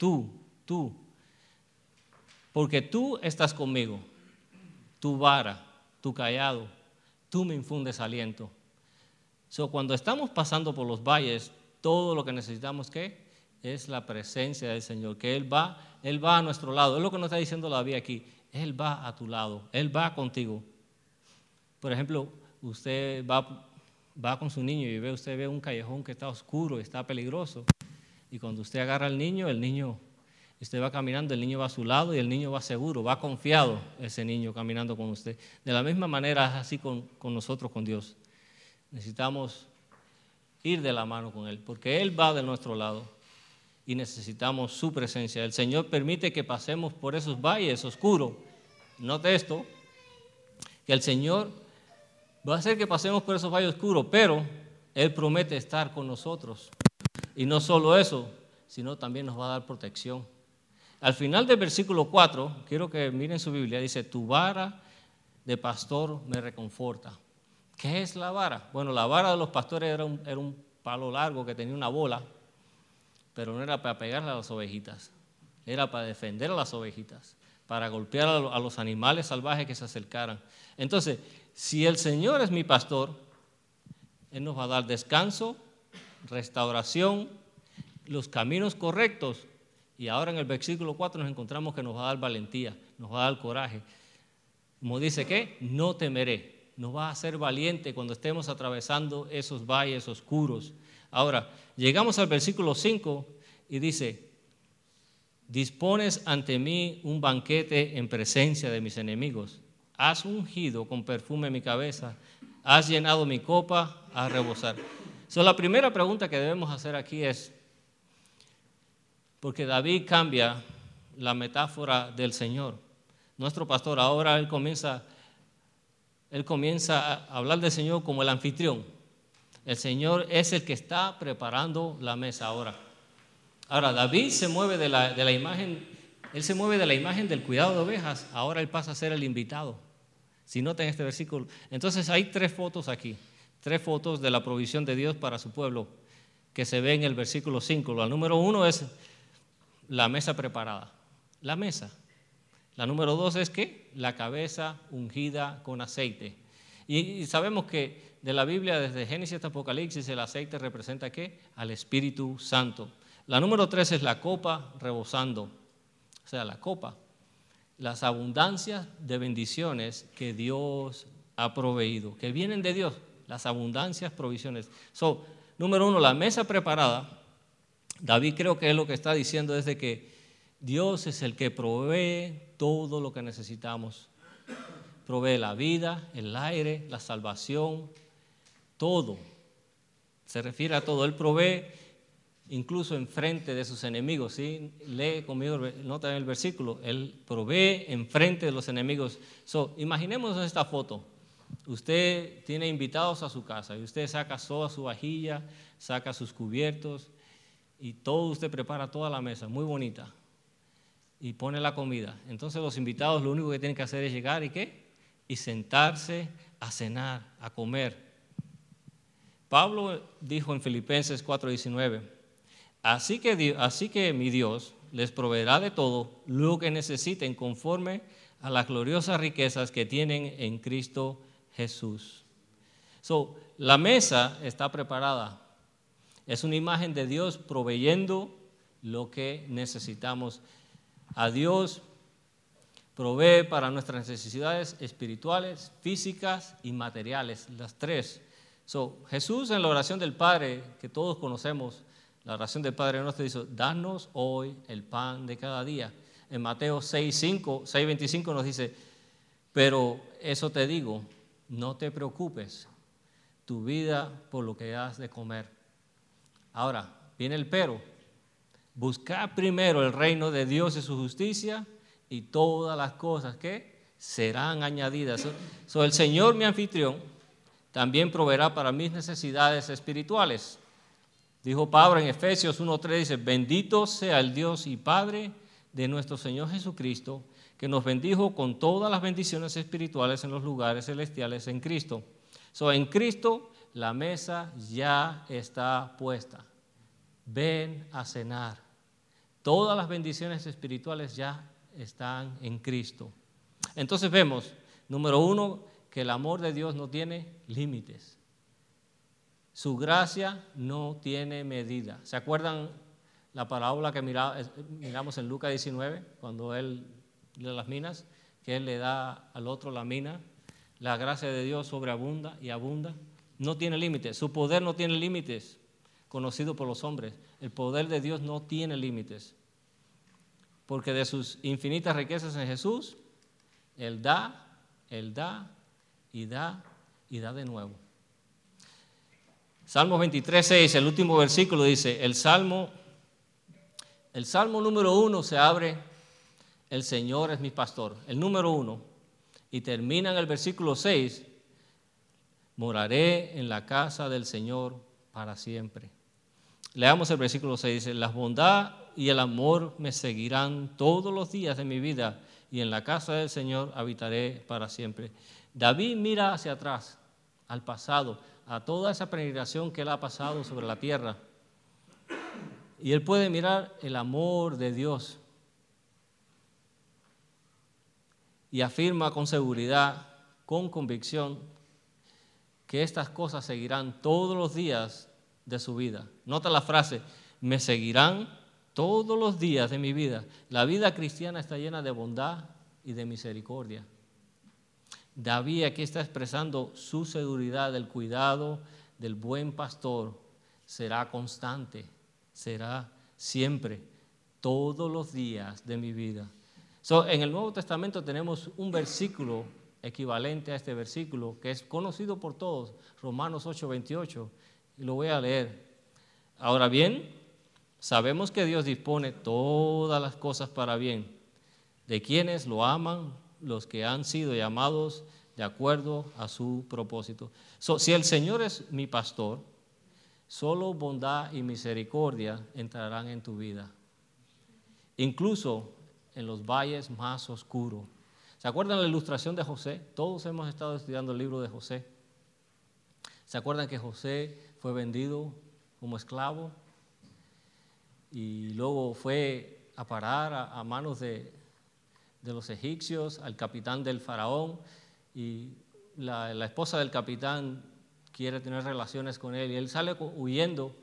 tú, 0.00 0.30
tú. 0.64 0.94
Porque 2.54 2.80
tú 2.80 3.18
estás 3.22 3.52
conmigo, 3.52 4.00
tu 4.98 5.18
vara, 5.18 5.62
tu 6.00 6.14
callado, 6.14 6.66
tú 7.28 7.44
me 7.44 7.54
infundes 7.54 8.00
aliento. 8.00 8.50
So, 9.50 9.70
cuando 9.70 9.92
estamos 9.92 10.30
pasando 10.30 10.74
por 10.74 10.86
los 10.86 11.04
valles, 11.04 11.52
todo 11.82 12.14
lo 12.14 12.24
que 12.24 12.32
necesitamos 12.32 12.90
es 13.62 13.88
la 13.88 14.06
presencia 14.06 14.70
del 14.70 14.80
Señor, 14.80 15.18
que 15.18 15.36
Él 15.36 15.52
va, 15.52 15.76
Él 16.02 16.24
va 16.24 16.38
a 16.38 16.42
nuestro 16.42 16.72
lado. 16.72 16.96
Es 16.96 17.02
lo 17.02 17.10
que 17.10 17.18
nos 17.18 17.26
está 17.26 17.36
diciendo 17.36 17.68
la 17.68 17.82
vida 17.82 17.98
aquí. 17.98 18.24
Él 18.52 18.80
va 18.80 19.06
a 19.06 19.14
tu 19.14 19.28
lado, 19.28 19.68
Él 19.70 19.94
va 19.94 20.14
contigo. 20.14 20.62
Por 21.78 21.92
ejemplo, 21.92 22.26
usted 22.62 23.24
va, 23.26 23.66
va 24.22 24.38
con 24.38 24.50
su 24.50 24.62
niño 24.62 24.88
y 24.88 24.98
ve, 24.98 25.12
usted 25.12 25.36
ve 25.36 25.46
un 25.46 25.60
callejón 25.60 26.02
que 26.02 26.12
está 26.12 26.28
oscuro, 26.28 26.80
está 26.80 27.06
peligroso. 27.06 27.66
Y 28.30 28.38
cuando 28.38 28.62
usted 28.62 28.80
agarra 28.80 29.06
al 29.06 29.18
niño, 29.18 29.48
el 29.48 29.60
niño, 29.60 29.98
usted 30.60 30.80
va 30.80 30.92
caminando, 30.92 31.34
el 31.34 31.40
niño 31.40 31.58
va 31.58 31.66
a 31.66 31.70
su 31.70 31.84
lado 31.84 32.14
y 32.14 32.18
el 32.18 32.28
niño 32.28 32.52
va 32.52 32.60
seguro, 32.60 33.02
va 33.02 33.18
confiado 33.18 33.80
ese 33.98 34.24
niño 34.24 34.54
caminando 34.54 34.96
con 34.96 35.10
usted. 35.10 35.36
De 35.64 35.72
la 35.72 35.82
misma 35.82 36.06
manera 36.06 36.46
es 36.46 36.54
así 36.54 36.78
con, 36.78 37.02
con 37.18 37.34
nosotros, 37.34 37.70
con 37.70 37.84
Dios. 37.84 38.16
Necesitamos 38.90 39.66
ir 40.62 40.82
de 40.82 40.92
la 40.92 41.04
mano 41.04 41.32
con 41.32 41.48
Él, 41.48 41.58
porque 41.58 42.00
Él 42.00 42.18
va 42.18 42.32
de 42.32 42.42
nuestro 42.42 42.74
lado 42.74 43.04
y 43.86 43.94
necesitamos 43.94 44.72
su 44.72 44.92
presencia. 44.92 45.44
El 45.44 45.52
Señor 45.52 45.88
permite 45.88 46.32
que 46.32 46.44
pasemos 46.44 46.92
por 46.92 47.16
esos 47.16 47.40
valles 47.40 47.84
oscuros. 47.84 48.32
Note 48.98 49.34
esto, 49.34 49.66
que 50.86 50.92
el 50.92 51.02
Señor 51.02 51.50
va 52.48 52.56
a 52.56 52.58
hacer 52.58 52.78
que 52.78 52.86
pasemos 52.86 53.22
por 53.22 53.34
esos 53.34 53.50
valles 53.50 53.70
oscuros, 53.70 54.06
pero 54.10 54.44
Él 54.94 55.12
promete 55.14 55.56
estar 55.56 55.92
con 55.92 56.06
nosotros. 56.06 56.70
Y 57.36 57.46
no 57.46 57.60
solo 57.60 57.96
eso, 57.96 58.28
sino 58.66 58.96
también 58.96 59.26
nos 59.26 59.38
va 59.38 59.46
a 59.46 59.50
dar 59.50 59.66
protección. 59.66 60.26
Al 61.00 61.14
final 61.14 61.46
del 61.46 61.56
versículo 61.56 62.10
4, 62.10 62.64
quiero 62.68 62.90
que 62.90 63.10
miren 63.10 63.40
su 63.40 63.50
Biblia, 63.50 63.80
dice, 63.80 64.04
tu 64.04 64.26
vara 64.26 64.82
de 65.44 65.56
pastor 65.56 66.20
me 66.26 66.40
reconforta. 66.40 67.12
¿Qué 67.76 68.02
es 68.02 68.14
la 68.16 68.30
vara? 68.30 68.68
Bueno, 68.72 68.92
la 68.92 69.06
vara 69.06 69.30
de 69.30 69.38
los 69.38 69.48
pastores 69.48 69.88
era 69.88 70.04
un, 70.04 70.20
era 70.26 70.36
un 70.36 70.54
palo 70.82 71.10
largo 71.10 71.46
que 71.46 71.54
tenía 71.54 71.74
una 71.74 71.88
bola, 71.88 72.22
pero 73.34 73.54
no 73.54 73.62
era 73.62 73.80
para 73.80 73.98
pegarle 73.98 74.30
a 74.30 74.34
las 74.34 74.50
ovejitas, 74.50 75.10
era 75.64 75.90
para 75.90 76.04
defender 76.04 76.50
a 76.50 76.54
las 76.54 76.74
ovejitas, 76.74 77.36
para 77.66 77.88
golpear 77.88 78.28
a 78.28 78.58
los 78.58 78.78
animales 78.78 79.26
salvajes 79.26 79.66
que 79.66 79.74
se 79.74 79.84
acercaran. 79.84 80.38
Entonces, 80.76 81.18
si 81.54 81.86
el 81.86 81.96
Señor 81.96 82.42
es 82.42 82.50
mi 82.50 82.64
pastor, 82.64 83.10
Él 84.30 84.44
nos 84.44 84.58
va 84.58 84.64
a 84.64 84.68
dar 84.68 84.86
descanso, 84.86 85.56
restauración, 86.28 87.28
los 88.06 88.28
caminos 88.28 88.74
correctos. 88.74 89.46
Y 89.98 90.08
ahora 90.08 90.30
en 90.30 90.38
el 90.38 90.44
versículo 90.44 90.94
4 90.94 91.22
nos 91.22 91.30
encontramos 91.30 91.74
que 91.74 91.82
nos 91.82 91.96
va 91.96 92.02
a 92.02 92.06
dar 92.06 92.20
valentía, 92.20 92.76
nos 92.98 93.12
va 93.12 93.26
a 93.26 93.30
dar 93.30 93.40
coraje. 93.40 93.80
Como 94.80 94.98
dice 94.98 95.26
que, 95.26 95.56
no 95.60 95.96
temeré, 95.96 96.70
nos 96.76 96.94
va 96.94 97.08
a 97.08 97.10
hacer 97.12 97.36
valiente 97.36 97.92
cuando 97.92 98.14
estemos 98.14 98.48
atravesando 98.48 99.28
esos 99.30 99.66
valles 99.66 100.08
oscuros. 100.08 100.72
Ahora, 101.10 101.50
llegamos 101.76 102.18
al 102.18 102.28
versículo 102.28 102.74
5 102.74 103.26
y 103.68 103.78
dice, 103.78 104.30
dispones 105.48 106.22
ante 106.24 106.58
mí 106.58 107.00
un 107.04 107.20
banquete 107.20 107.98
en 107.98 108.08
presencia 108.08 108.70
de 108.70 108.80
mis 108.80 108.96
enemigos 108.96 109.60
has 110.00 110.24
ungido 110.24 110.86
con 110.86 111.04
perfume 111.04 111.50
mi 111.50 111.60
cabeza, 111.60 112.16
has 112.64 112.88
llenado 112.88 113.26
mi 113.26 113.38
copa 113.38 114.02
a 114.14 114.30
rebosar. 114.30 114.74
So, 115.30 115.44
la 115.44 115.54
primera 115.54 115.92
pregunta 115.92 116.28
que 116.28 116.40
debemos 116.40 116.72
hacer 116.72 116.96
aquí 116.96 117.22
es, 117.22 117.52
porque 119.38 119.64
David 119.64 120.04
cambia 120.04 120.60
la 121.18 121.34
metáfora 121.34 122.10
del 122.10 122.32
Señor. 122.32 122.74
Nuestro 123.38 123.64
pastor 123.64 124.00
ahora 124.00 124.40
él 124.40 124.48
comienza, 124.48 125.04
él 126.32 126.44
comienza 126.44 127.14
a 127.14 127.36
hablar 127.36 127.60
del 127.60 127.70
Señor 127.70 128.02
como 128.02 128.22
el 128.22 128.28
anfitrión. 128.28 128.84
El 129.64 129.76
Señor 129.76 130.26
es 130.30 130.52
el 130.52 130.64
que 130.64 130.72
está 130.72 131.16
preparando 131.20 131.96
la 132.00 132.16
mesa 132.16 132.46
ahora. 132.46 132.74
Ahora, 133.68 133.92
David 133.92 134.30
se 134.30 134.48
mueve 134.48 134.78
de 134.78 134.88
la, 134.88 135.14
de 135.14 135.24
la 135.24 135.30
imagen, 135.30 135.86
él 136.34 136.42
se 136.42 136.54
mueve 136.54 136.76
de 136.76 136.86
la 136.86 136.94
imagen 136.94 137.28
del 137.28 137.44
cuidado 137.44 137.74
de 137.74 137.78
ovejas, 137.78 138.26
ahora 138.32 138.60
él 138.60 138.68
pasa 138.68 138.90
a 138.90 138.94
ser 138.96 139.12
el 139.12 139.22
invitado. 139.22 139.78
Si 140.44 140.60
notan 140.60 140.88
este 140.88 141.04
versículo. 141.04 141.46
Entonces 141.70 142.10
hay 142.10 142.24
tres 142.24 142.52
fotos 142.52 142.88
aquí, 142.88 143.16
tres 143.60 143.82
fotos 143.82 144.20
de 144.20 144.30
la 144.30 144.42
provisión 144.42 144.84
de 144.84 144.96
Dios 144.96 145.16
para 145.16 145.38
su 145.38 145.50
pueblo 145.50 145.86
que 146.52 146.64
se 146.64 146.80
ve 146.80 146.94
en 146.94 147.04
el 147.04 147.14
versículo 147.14 147.60
5. 147.60 147.94
La 147.94 148.08
número 148.08 148.36
uno 148.36 148.66
es 148.66 148.84
la 149.88 150.08
mesa 150.08 150.34
preparada, 150.34 150.92
la 151.42 151.56
mesa. 151.56 151.90
La 152.76 152.86
número 152.86 153.16
dos 153.16 153.36
es 153.36 153.50
que 153.50 153.90
la 153.94 154.16
cabeza 154.16 154.80
ungida 154.90 155.62
con 155.62 155.80
aceite. 155.80 156.36
Y, 156.86 157.26
sabemos 157.26 157.66
que 157.66 158.16
de 158.22 158.32
la 158.32 158.44
Biblia, 158.44 158.80
desde 158.80 159.06
Génesis 159.06 159.36
hasta 159.36 159.48
Apocalipsis, 159.48 160.08
el 160.08 160.18
aceite 160.18 160.58
representa 160.58 161.10
qué? 161.10 161.40
Al 161.56 161.70
Espíritu 161.70 162.38
Santo. 162.38 162.88
La 163.26 163.38
número 163.38 163.68
tres 163.68 163.92
es 163.92 164.02
la 164.02 164.20
copa 164.20 164.72
rebosando. 164.80 165.42
O 165.42 166.28
sea, 166.28 166.44
la 166.44 166.58
copa 166.58 166.96
las 167.80 168.02
abundancias 168.02 168.86
de 169.00 169.16
bendiciones 169.16 170.06
que 170.14 170.34
Dios 170.34 171.06
ha 171.36 171.54
proveído, 171.54 172.14
que 172.18 172.30
vienen 172.30 172.60
de 172.60 172.74
Dios, 172.74 172.92
las 173.30 173.46
abundancias, 173.46 174.12
provisiones. 174.12 174.68
So, 174.92 175.24
número 175.56 175.88
uno, 175.88 176.00
la 176.00 176.14
mesa 176.14 176.42
preparada. 176.44 177.22
David 178.00 178.34
creo 178.36 178.58
que 178.58 178.68
es 178.68 178.74
lo 178.74 178.88
que 178.88 178.92
está 178.92 179.14
diciendo 179.14 179.54
desde 179.54 179.78
que 179.78 180.10
Dios 180.58 181.06
es 181.06 181.22
el 181.22 181.36
que 181.36 181.52
provee 181.52 182.40
todo 182.56 183.00
lo 183.00 183.12
que 183.12 183.22
necesitamos. 183.22 184.08
Provee 185.06 185.38
la 185.38 185.54
vida, 185.54 186.10
el 186.12 186.34
aire, 186.34 186.86
la 186.90 186.98
salvación, 186.98 187.88
todo. 188.76 189.16
Se 190.26 190.42
refiere 190.42 190.74
a 190.74 190.84
todo. 190.84 191.04
Él 191.04 191.14
provee 191.14 191.62
incluso 192.48 192.96
enfrente 192.96 193.54
de 193.54 193.64
sus 193.64 193.84
enemigos. 193.84 194.34
¿sí? 194.34 194.72
Lee 194.88 195.22
conmigo, 195.22 195.56
nota 195.84 196.10
en 196.10 196.16
el 196.16 196.24
versículo, 196.24 196.80
Él 196.82 197.14
provee 197.26 197.84
enfrente 197.86 198.46
de 198.46 198.52
los 198.52 198.68
enemigos. 198.68 199.20
So, 199.44 199.72
imaginemos 199.78 200.36
esta 200.44 200.64
foto. 200.64 201.04
Usted 201.66 202.44
tiene 202.44 202.66
invitados 202.68 203.22
a 203.22 203.28
su 203.28 203.44
casa 203.44 203.76
y 203.76 203.82
usted 203.82 204.06
saca 204.06 204.36
toda 204.36 204.68
su 204.68 204.84
vajilla, 204.84 205.42
saca 205.78 206.12
sus 206.12 206.32
cubiertos 206.32 207.10
y 207.78 207.92
todo 207.92 208.30
usted 208.30 208.50
prepara 208.50 208.90
toda 208.90 209.08
la 209.08 209.20
mesa, 209.22 209.48
muy 209.48 209.64
bonita, 209.64 210.12
y 211.20 211.32
pone 211.32 211.60
la 211.60 211.74
comida. 211.74 212.18
Entonces 212.28 212.60
los 212.60 212.76
invitados 212.76 213.22
lo 213.22 213.32
único 213.32 213.50
que 213.50 213.58
tienen 213.58 213.76
que 213.76 213.82
hacer 213.82 214.04
es 214.04 214.12
llegar 214.12 214.42
y 214.42 214.50
qué? 214.50 214.90
Y 215.28 215.36
sentarse 215.36 216.28
a 216.58 216.70
cenar, 216.70 217.26
a 217.40 217.50
comer. 217.50 218.10
Pablo 219.48 220.02
dijo 220.20 220.54
en 220.54 220.60
Filipenses 220.60 221.24
4:19, 221.24 222.02
Así 222.82 223.18
que, 223.18 223.54
así 223.58 223.88
que 223.88 224.12
mi 224.12 224.30
Dios 224.30 224.74
les 224.92 225.12
proveerá 225.12 225.60
de 225.60 225.70
todo 225.70 226.22
lo 226.26 226.58
que 226.58 226.70
necesiten 226.70 227.34
conforme 227.34 228.00
a 228.40 228.50
las 228.50 228.68
gloriosas 228.68 229.20
riquezas 229.20 229.70
que 229.70 229.84
tienen 229.84 230.34
en 230.38 230.58
Cristo 230.58 231.20
Jesús. 231.54 232.24
So, 233.00 233.36
la 233.58 233.78
mesa 233.78 234.38
está 234.42 234.70
preparada. 234.70 235.40
Es 236.26 236.44
una 236.44 236.56
imagen 236.56 236.94
de 236.94 237.06
Dios 237.06 237.38
proveyendo 237.38 238.36
lo 238.82 239.10
que 239.10 239.46
necesitamos. 239.48 240.40
A 241.14 241.30
Dios 241.30 241.82
provee 242.94 243.44
para 243.44 243.70
nuestras 243.70 244.08
necesidades 244.08 244.76
espirituales, 244.80 245.72
físicas 245.80 246.56
y 246.62 246.72
materiales, 246.72 247.48
las 247.56 247.74
tres. 247.74 248.20
So, 248.66 248.98
Jesús 249.08 249.50
en 249.50 249.62
la 249.62 249.68
oración 249.68 249.98
del 249.98 250.12
Padre, 250.14 250.62
que 250.80 250.88
todos 250.88 251.16
conocemos, 251.16 251.82
la 252.24 252.34
oración 252.34 252.62
del 252.62 252.74
Padre 252.74 253.00
nuestro 253.00 253.24
dice, 253.24 253.40
danos 253.50 254.10
hoy 254.12 254.54
el 254.68 254.84
pan 254.84 255.26
de 255.26 255.36
cada 255.36 255.64
día. 255.64 255.92
En 256.28 256.42
Mateo 256.42 256.80
6, 256.80 257.14
5, 257.14 257.62
6, 257.64 257.86
25 257.86 258.34
nos 258.34 258.44
dice, 258.44 258.74
pero 259.52 259.98
eso 260.20 260.50
te 260.50 260.66
digo, 260.66 261.02
no 261.50 261.76
te 261.76 261.90
preocupes 261.90 262.68
tu 263.44 263.64
vida 263.64 264.10
por 264.30 264.44
lo 264.44 264.56
que 264.56 264.74
has 264.74 264.96
de 264.96 265.10
comer. 265.10 265.50
Ahora, 266.52 266.88
viene 267.18 267.34
el 267.34 267.46
pero. 267.46 267.82
Buscar 268.74 269.34
primero 269.34 269.84
el 269.84 269.92
reino 269.92 270.30
de 270.30 270.46
Dios 270.46 270.76
y 270.76 270.82
su 270.82 270.96
justicia 270.96 271.66
y 272.08 272.22
todas 272.22 272.78
las 272.78 272.92
cosas 272.92 273.36
que 273.36 273.92
serán 273.98 274.62
añadidas. 274.62 275.26
So, 275.66 275.84
el 275.84 275.92
Señor, 275.92 276.34
mi 276.34 276.44
anfitrión, 276.44 276.96
también 277.72 278.10
proveerá 278.10 278.54
para 278.54 278.72
mis 278.72 278.92
necesidades 278.92 279.68
espirituales. 279.68 280.58
Dijo 281.42 281.68
Pablo 281.68 282.00
en 282.00 282.06
Efesios 282.06 282.60
1.3, 282.60 282.98
dice, 282.98 283.16
bendito 283.16 283.86
sea 283.86 284.20
el 284.20 284.32
Dios 284.32 284.66
y 284.66 284.76
Padre 284.76 285.32
de 285.72 285.88
nuestro 285.88 286.16
Señor 286.16 286.50
Jesucristo, 286.50 287.22
que 287.60 287.68
nos 287.68 287.84
bendijo 287.84 288.34
con 288.34 288.58
todas 288.58 288.90
las 288.90 289.02
bendiciones 289.02 289.54
espirituales 289.54 290.24
en 290.24 290.30
los 290.30 290.42
lugares 290.42 290.86
celestiales 290.86 291.46
en 291.46 291.60
Cristo. 291.60 292.02
So, 292.52 292.72
en 292.72 292.86
Cristo 292.86 293.50
la 293.74 293.92
mesa 293.92 294.50
ya 294.56 295.26
está 295.28 295.94
puesta. 295.98 296.42
Ven 297.26 297.86
a 297.92 298.06
cenar. 298.06 298.56
Todas 299.42 299.76
las 299.76 299.90
bendiciones 299.90 300.46
espirituales 300.46 301.14
ya 301.14 301.50
están 301.76 302.38
en 302.40 302.60
Cristo. 302.60 303.12
Entonces 303.76 304.10
vemos, 304.10 304.54
número 304.88 305.18
uno, 305.18 305.64
que 305.90 306.00
el 306.00 306.08
amor 306.08 306.40
de 306.40 306.54
Dios 306.54 306.74
no 306.74 306.88
tiene 306.88 307.42
límites. 307.46 308.16
Su 309.52 309.76
gracia 309.76 310.46
no 310.54 310.96
tiene 311.02 311.44
medida. 311.44 312.00
¿Se 312.04 312.16
acuerdan 312.16 312.70
la 313.34 313.46
parábola 313.46 313.92
que 313.92 314.00
miramos 314.00 315.18
en 315.18 315.28
Lucas 315.28 315.50
19, 315.50 316.02
cuando 316.22 316.54
él 316.54 316.86
de 317.36 317.52
las 317.52 317.68
minas, 317.68 318.06
que 318.44 318.56
él 318.56 318.64
le 318.64 318.78
da 318.78 319.30
al 319.34 319.46
otro 319.48 319.70
la 319.70 319.84
mina? 319.84 320.20
La 320.78 320.96
gracia 320.96 321.28
de 321.28 321.44
Dios 321.44 321.66
sobreabunda 321.66 322.38
y 322.40 322.50
abunda. 322.50 322.94
No 323.38 323.56
tiene 323.56 323.78
límites. 323.78 324.16
Su 324.16 324.32
poder 324.32 324.62
no 324.62 324.74
tiene 324.74 324.94
límites, 324.94 325.58
conocido 326.08 326.56
por 326.56 326.66
los 326.66 326.84
hombres. 326.84 327.14
El 327.40 327.50
poder 327.50 327.88
de 327.88 328.00
Dios 328.00 328.20
no 328.20 328.42
tiene 328.42 328.76
límites. 328.76 329.34
Porque 330.66 330.92
de 330.92 331.04
sus 331.04 331.38
infinitas 331.42 331.96
riquezas 331.96 332.36
en 332.36 332.46
Jesús, 332.46 332.96
Él 333.76 334.00
da, 334.02 334.58
Él 334.88 335.12
da 335.12 335.50
y 336.12 336.26
da 336.26 336.62
y 337.10 337.18
da 337.18 337.32
de 337.32 337.44
nuevo. 337.44 337.72
Salmo 339.66 339.98
23, 339.98 340.46
6, 340.46 340.74
el 340.76 340.86
último 340.86 341.16
versículo 341.16 341.64
dice, 341.64 342.04
el 342.04 342.14
Salmo, 342.14 342.70
el 344.12 344.26
Salmo 344.26 344.60
número 344.60 344.98
uno 344.98 345.22
se 345.22 345.38
abre, 345.38 345.76
el 346.70 346.84
Señor 346.84 347.32
es 347.32 347.40
mi 347.40 347.50
pastor, 347.50 347.96
el 348.06 348.18
número 348.18 348.52
uno, 348.52 348.80
y 349.50 349.60
termina 349.60 350.12
en 350.12 350.16
el 350.16 350.26
versículo 350.26 350.76
6, 350.76 351.26
moraré 352.56 353.38
en 353.38 353.48
la 353.48 353.66
casa 353.66 354.08
del 354.08 354.24
Señor 354.24 354.76
para 355.12 355.36
siempre. 355.36 355.90
Leamos 356.74 357.10
el 357.10 357.16
versículo 357.16 357.56
6, 357.56 357.74
dice, 357.74 357.94
la 357.94 358.08
bondad 358.08 358.72
y 358.94 359.08
el 359.08 359.18
amor 359.18 359.74
me 359.78 359.90
seguirán 359.90 360.76
todos 360.76 361.12
los 361.12 361.32
días 361.32 361.56
de 361.56 361.64
mi 361.64 361.80
vida, 361.80 362.20
y 362.52 362.60
en 362.60 362.70
la 362.70 362.84
casa 362.84 363.14
del 363.14 363.28
Señor 363.28 363.72
habitaré 363.74 364.44
para 364.46 364.68
siempre. 364.68 365.10
David 365.52 365.96
mira 365.96 366.32
hacia 366.32 366.52
atrás, 366.52 366.98
al 367.48 367.64
pasado, 367.64 368.18
a 368.46 368.64
toda 368.64 368.92
esa 368.92 369.10
peregrinación 369.10 369.72
que 369.72 369.82
él 369.82 369.88
ha 369.88 369.98
pasado 369.98 370.44
sobre 370.44 370.66
la 370.66 370.76
tierra. 370.76 371.16
Y 372.80 372.92
él 372.92 373.02
puede 373.02 373.30
mirar 373.30 373.76
el 373.82 373.96
amor 373.96 374.56
de 374.56 374.72
Dios. 374.72 375.18
Y 378.50 378.62
afirma 378.62 379.10
con 379.10 379.26
seguridad, 379.26 380.06
con 380.46 380.68
convicción, 380.68 381.38
que 382.66 382.82
estas 382.82 383.08
cosas 383.08 383.44
seguirán 383.44 384.00
todos 384.00 384.36
los 384.36 384.54
días 384.54 385.08
de 385.44 385.58
su 385.58 385.74
vida. 385.74 386.08
Nota 386.24 386.50
la 386.50 386.60
frase, 386.60 387.02
me 387.40 387.58
seguirán 387.58 388.28
todos 388.74 389.18
los 389.18 389.38
días 389.38 389.70
de 389.70 389.78
mi 389.78 389.92
vida. 389.92 390.24
La 390.48 390.64
vida 390.64 390.94
cristiana 390.94 391.40
está 391.40 391.58
llena 391.58 391.82
de 391.82 391.90
bondad 391.90 392.44
y 392.84 392.92
de 392.92 393.06
misericordia. 393.06 393.84
David 395.14 395.64
aquí 395.64 395.82
está 395.82 396.00
expresando 396.00 396.72
su 396.74 397.04
seguridad 397.04 397.72
del 397.72 397.88
cuidado 397.88 398.60
del 398.98 399.14
buen 399.14 399.52
pastor. 399.52 400.18
Será 400.64 401.10
constante, 401.10 401.84
será 402.32 402.90
siempre, 403.16 403.82
todos 404.40 404.90
los 404.90 405.12
días 405.12 405.66
de 405.66 405.76
mi 405.76 405.92
vida. 405.92 406.30
En 406.88 407.22
el 407.22 407.30
Nuevo 407.30 407.52
Testamento 407.52 408.02
tenemos 408.02 408.50
un 408.56 408.70
versículo 408.70 409.44
equivalente 409.82 410.52
a 410.52 410.56
este 410.56 410.74
versículo 410.74 411.36
que 411.40 411.50
es 411.50 411.62
conocido 411.62 412.18
por 412.18 412.34
todos, 412.34 412.72
Romanos 413.02 413.46
8:28, 413.46 414.28
y 414.78 414.84
lo 414.84 414.94
voy 414.94 415.08
a 415.08 415.20
leer. 415.20 415.70
Ahora 416.38 416.68
bien, 416.68 417.10
sabemos 417.78 418.30
que 418.30 418.44
Dios 418.44 418.64
dispone 418.64 419.12
todas 419.12 420.00
las 420.00 420.16
cosas 420.16 420.48
para 420.48 420.76
bien 420.76 421.06
de 421.86 422.00
quienes 422.00 422.46
lo 422.46 422.64
aman 422.64 423.12
los 423.40 423.66
que 423.66 423.84
han 423.84 424.04
sido 424.04 424.34
llamados 424.34 425.04
de 425.36 425.42
acuerdo 425.42 426.04
a 426.16 426.28
su 426.28 426.66
propósito. 426.68 427.30
si 427.58 427.92
el 427.92 428.04
Señor 428.04 428.42
es 428.42 428.70
mi 428.70 428.86
pastor, 428.86 429.40
solo 430.28 430.72
bondad 430.74 431.32
y 431.32 431.42
misericordia 431.42 432.46
entrarán 432.54 433.08
en 433.08 433.22
tu 433.22 433.36
vida, 433.36 433.70
incluso 434.96 435.79
en 436.20 436.26
los 436.26 436.46
valles 436.46 436.90
más 436.90 437.28
oscuros. 437.28 437.84
¿Se 438.38 438.46
acuerdan 438.46 438.80
la 438.80 438.86
ilustración 438.86 439.34
de 439.34 439.42
José? 439.42 439.80
Todos 439.94 440.24
hemos 440.26 440.48
estado 440.48 440.76
estudiando 440.76 441.12
el 441.12 441.18
libro 441.18 441.40
de 441.40 441.48
José. 441.48 441.84
¿Se 443.26 443.36
acuerdan 443.36 443.68
que 443.68 443.78
José 443.78 444.38
fue 444.60 444.72
vendido 444.72 445.32
como 445.80 445.96
esclavo 445.96 446.52
y 448.12 448.50
luego 448.50 448.94
fue 448.94 449.72
a 449.76 449.84
parar 449.84 450.50
a 450.52 450.62
manos 450.64 451.00
de, 451.00 451.32
de 452.22 452.32
los 452.32 452.50
egipcios, 452.50 453.18
al 453.20 453.36
capitán 453.36 453.82
del 453.84 454.00
faraón, 454.00 454.58
y 455.14 455.54
la, 455.96 456.32
esposa 456.44 456.78
del 456.78 456.90
capitán 456.90 457.62
quiere 458.12 458.40
tener 458.40 458.64
relaciones 458.64 459.18
con 459.18 459.34
él, 459.34 459.50
y 459.50 459.56
él 459.56 459.68
sale 459.68 459.96
huyendo, 460.16 460.74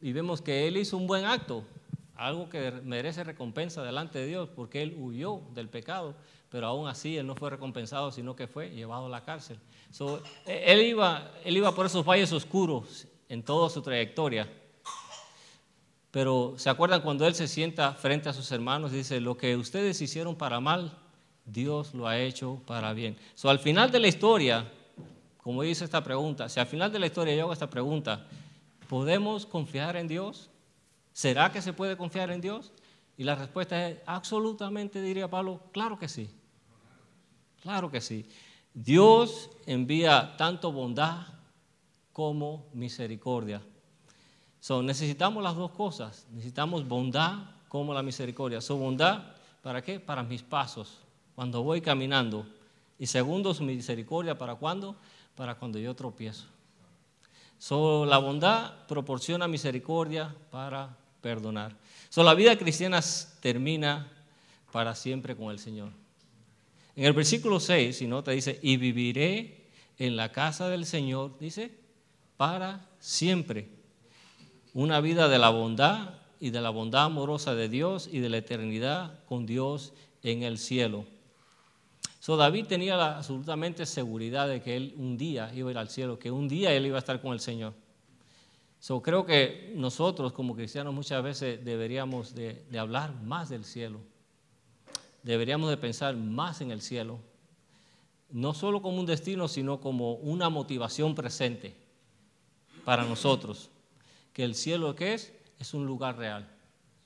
y 0.00 0.12
vemos 0.12 0.40
que 0.40 0.66
él 0.66 0.76
hizo 0.76 0.96
un 0.96 1.06
buen 1.06 1.24
acto, 1.24 1.64
algo 2.16 2.48
que 2.48 2.70
merece 2.82 3.24
recompensa 3.24 3.82
delante 3.82 4.18
de 4.18 4.26
Dios, 4.26 4.48
porque 4.54 4.82
él 4.82 4.96
huyó 4.98 5.42
del 5.54 5.68
pecado, 5.68 6.14
pero 6.48 6.66
aún 6.66 6.88
así 6.88 7.16
él 7.16 7.26
no 7.26 7.34
fue 7.34 7.50
recompensado, 7.50 8.12
sino 8.12 8.36
que 8.36 8.46
fue 8.46 8.70
llevado 8.70 9.06
a 9.06 9.08
la 9.08 9.24
cárcel. 9.24 9.58
él, 10.46 10.82
iba, 10.82 11.30
él 11.44 11.56
iba 11.56 11.74
por 11.74 11.86
esos 11.86 12.04
valles 12.04 12.32
oscuros 12.32 13.06
en 13.28 13.42
toda 13.42 13.70
su 13.70 13.80
trayectoria, 13.80 14.48
pero 16.10 16.54
¿se 16.58 16.68
acuerdan 16.68 17.00
cuando 17.00 17.26
él 17.26 17.34
se 17.34 17.48
sienta 17.48 17.94
frente 17.94 18.28
a 18.28 18.34
sus 18.34 18.52
hermanos 18.52 18.92
y 18.92 18.96
dice, 18.96 19.18
lo 19.18 19.38
que 19.38 19.56
ustedes 19.56 20.00
hicieron 20.02 20.36
para 20.36 20.60
mal, 20.60 20.92
Dios 21.46 21.94
lo 21.94 22.06
ha 22.06 22.18
hecho 22.18 22.60
para 22.66 22.92
bien? 22.92 23.16
So, 23.34 23.48
al 23.48 23.58
final 23.58 23.90
de 23.90 23.98
la 23.98 24.08
historia, 24.08 24.70
como 25.38 25.62
dice 25.62 25.84
esta 25.84 26.04
pregunta, 26.04 26.50
si 26.50 26.60
al 26.60 26.66
final 26.66 26.92
de 26.92 26.98
la 26.98 27.06
historia 27.06 27.34
yo 27.34 27.44
hago 27.44 27.52
esta 27.54 27.70
pregunta, 27.70 28.26
¿podemos 28.90 29.46
confiar 29.46 29.96
en 29.96 30.06
Dios? 30.06 30.50
¿Será 31.12 31.52
que 31.52 31.62
se 31.62 31.72
puede 31.72 31.96
confiar 31.96 32.30
en 32.30 32.40
Dios? 32.40 32.72
Y 33.16 33.24
la 33.24 33.34
respuesta 33.34 33.88
es 33.88 33.98
absolutamente, 34.06 35.02
diría 35.02 35.28
Pablo, 35.28 35.60
claro 35.72 35.98
que 35.98 36.08
sí. 36.08 36.30
Claro 37.60 37.90
que 37.90 38.00
sí. 38.00 38.26
Dios 38.74 39.50
envía 39.66 40.34
tanto 40.36 40.72
bondad 40.72 41.26
como 42.12 42.66
misericordia 42.72 43.62
necesitamos 44.82 45.42
las 45.42 45.56
dos 45.56 45.72
cosas. 45.72 46.26
Necesitamos 46.30 46.86
bondad 46.86 47.38
como 47.68 47.92
la 47.92 48.02
misericordia. 48.02 48.60
Su 48.60 48.76
bondad, 48.76 49.22
¿para 49.62 49.82
qué? 49.82 49.98
Para 49.98 50.22
mis 50.22 50.42
pasos, 50.42 51.00
cuando 51.34 51.62
voy 51.62 51.80
caminando. 51.80 52.46
Y 52.98 53.06
segundo, 53.06 53.52
su 53.54 53.64
misericordia, 53.64 54.38
¿para 54.38 54.54
cuándo? 54.54 54.94
Para 55.34 55.56
cuando 55.56 55.78
yo 55.78 55.94
tropiezo. 55.94 56.46
So, 57.58 58.06
la 58.06 58.18
bondad 58.18 58.86
proporciona 58.86 59.48
misericordia 59.48 60.34
para 60.50 60.96
perdonar. 61.22 61.74
So, 62.10 62.22
la 62.22 62.34
vida 62.34 62.58
cristiana 62.58 63.00
termina 63.40 64.10
para 64.70 64.94
siempre 64.94 65.34
con 65.34 65.50
el 65.50 65.58
Señor. 65.58 65.90
En 66.94 67.04
el 67.04 67.14
versículo 67.14 67.58
6, 67.58 67.96
si 67.96 68.06
no, 68.06 68.22
te 68.22 68.32
dice, 68.32 68.58
y 68.60 68.76
viviré 68.76 69.68
en 69.98 70.16
la 70.16 70.30
casa 70.30 70.68
del 70.68 70.84
Señor, 70.84 71.38
dice, 71.38 71.70
para 72.36 72.86
siempre 72.98 73.68
una 74.74 75.00
vida 75.00 75.28
de 75.28 75.38
la 75.38 75.50
bondad 75.50 76.14
y 76.40 76.50
de 76.50 76.60
la 76.60 76.70
bondad 76.70 77.04
amorosa 77.04 77.54
de 77.54 77.68
Dios 77.68 78.08
y 78.10 78.18
de 78.18 78.28
la 78.28 78.38
eternidad 78.38 79.20
con 79.26 79.46
Dios 79.46 79.92
en 80.22 80.42
el 80.42 80.58
cielo. 80.58 81.04
So, 82.18 82.36
David 82.36 82.66
tenía 82.66 83.16
absolutamente 83.16 83.86
seguridad 83.86 84.48
de 84.48 84.60
que 84.60 84.76
él 84.76 84.94
un 84.96 85.16
día 85.16 85.52
iba 85.54 85.68
a 85.68 85.72
ir 85.72 85.78
al 85.78 85.88
cielo, 85.88 86.18
que 86.18 86.30
un 86.30 86.48
día 86.48 86.72
él 86.72 86.86
iba 86.86 86.96
a 86.96 87.00
estar 87.00 87.20
con 87.20 87.32
el 87.32 87.40
Señor. 87.40 87.74
So, 88.82 89.00
creo 89.00 89.24
que 89.24 89.72
nosotros 89.76 90.32
como 90.32 90.56
cristianos 90.56 90.92
muchas 90.92 91.22
veces 91.22 91.64
deberíamos 91.64 92.34
de, 92.34 92.66
hablar 92.76 93.14
más 93.22 93.48
del 93.48 93.64
cielo. 93.64 94.00
Deberíamos 95.22 95.70
de 95.70 95.76
pensar 95.76 96.16
más 96.16 96.60
en 96.62 96.72
el 96.72 96.82
cielo. 96.82 97.20
No 98.28 98.54
solo 98.54 98.82
como 98.82 98.98
un 98.98 99.06
destino, 99.06 99.46
sino 99.46 99.80
como 99.80 100.14
una 100.14 100.48
motivación 100.48 101.14
presente 101.14 101.76
para 102.84 103.04
nosotros 103.04 103.70
que 104.32 104.42
el 104.42 104.56
cielo 104.56 104.96
que 104.96 105.14
es 105.14 105.32
es 105.60 105.74
un 105.74 105.86
lugar 105.86 106.18
real. 106.18 106.50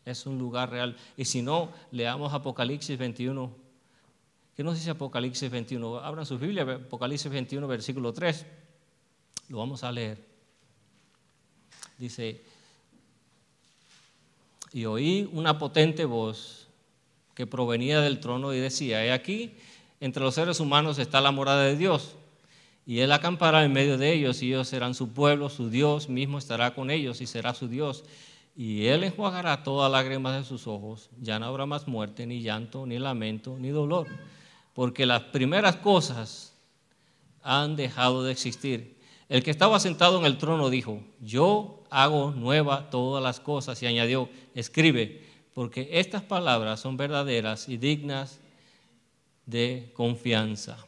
Es 0.06 0.24
un 0.24 0.38
lugar 0.38 0.70
real. 0.70 0.96
Y 1.14 1.26
si 1.26 1.42
no, 1.42 1.68
leamos 1.90 2.32
Apocalipsis 2.32 2.96
21. 2.96 3.54
¿Qué 4.56 4.64
nos 4.64 4.76
dice 4.76 4.92
Apocalipsis 4.92 5.50
21? 5.50 5.98
Abran 5.98 6.24
su 6.24 6.38
Biblia, 6.38 6.62
Apocalipsis 6.62 7.30
21, 7.30 7.68
versículo 7.68 8.14
3. 8.14 8.46
Lo 9.50 9.58
vamos 9.58 9.84
a 9.84 9.92
leer. 9.92 10.35
Dice, 11.98 12.42
y 14.72 14.84
oí 14.84 15.28
una 15.32 15.58
potente 15.58 16.04
voz 16.04 16.68
que 17.34 17.46
provenía 17.46 18.00
del 18.00 18.20
trono 18.20 18.52
y 18.52 18.58
decía, 18.58 19.04
he 19.04 19.12
aquí, 19.12 19.54
entre 20.00 20.22
los 20.22 20.34
seres 20.34 20.60
humanos 20.60 20.98
está 20.98 21.20
la 21.20 21.30
morada 21.30 21.64
de 21.64 21.76
Dios 21.76 22.16
y 22.86 23.00
él 23.00 23.10
acampará 23.10 23.64
en 23.64 23.72
medio 23.72 23.98
de 23.98 24.12
ellos, 24.12 24.40
y 24.42 24.46
ellos 24.46 24.68
serán 24.68 24.94
su 24.94 25.08
pueblo, 25.08 25.50
su 25.50 25.68
Dios 25.68 26.08
mismo 26.08 26.38
estará 26.38 26.72
con 26.72 26.92
ellos 26.92 27.20
y 27.20 27.26
será 27.26 27.52
su 27.52 27.66
Dios. 27.66 28.04
Y 28.56 28.86
él 28.86 29.02
enjuagará 29.02 29.64
todas 29.64 29.90
lágrimas 29.90 30.36
de 30.36 30.44
sus 30.44 30.68
ojos. 30.68 31.10
Ya 31.20 31.40
no 31.40 31.46
habrá 31.46 31.66
más 31.66 31.88
muerte, 31.88 32.26
ni 32.26 32.40
llanto, 32.42 32.86
ni 32.86 33.00
lamento, 33.00 33.58
ni 33.58 33.70
dolor. 33.70 34.06
Porque 34.72 35.04
las 35.04 35.24
primeras 35.24 35.76
cosas 35.76 36.54
han 37.42 37.74
dejado 37.74 38.22
de 38.22 38.30
existir. 38.30 38.95
El 39.28 39.42
que 39.42 39.50
estaba 39.50 39.80
sentado 39.80 40.18
en 40.20 40.26
el 40.26 40.38
trono 40.38 40.70
dijo, 40.70 41.02
yo 41.20 41.82
hago 41.90 42.30
nueva 42.30 42.90
todas 42.90 43.22
las 43.22 43.40
cosas 43.40 43.82
y 43.82 43.86
añadió, 43.86 44.28
escribe, 44.54 45.26
porque 45.52 45.88
estas 45.92 46.22
palabras 46.22 46.80
son 46.80 46.96
verdaderas 46.96 47.68
y 47.68 47.76
dignas 47.76 48.38
de 49.46 49.90
confianza. 49.94 50.78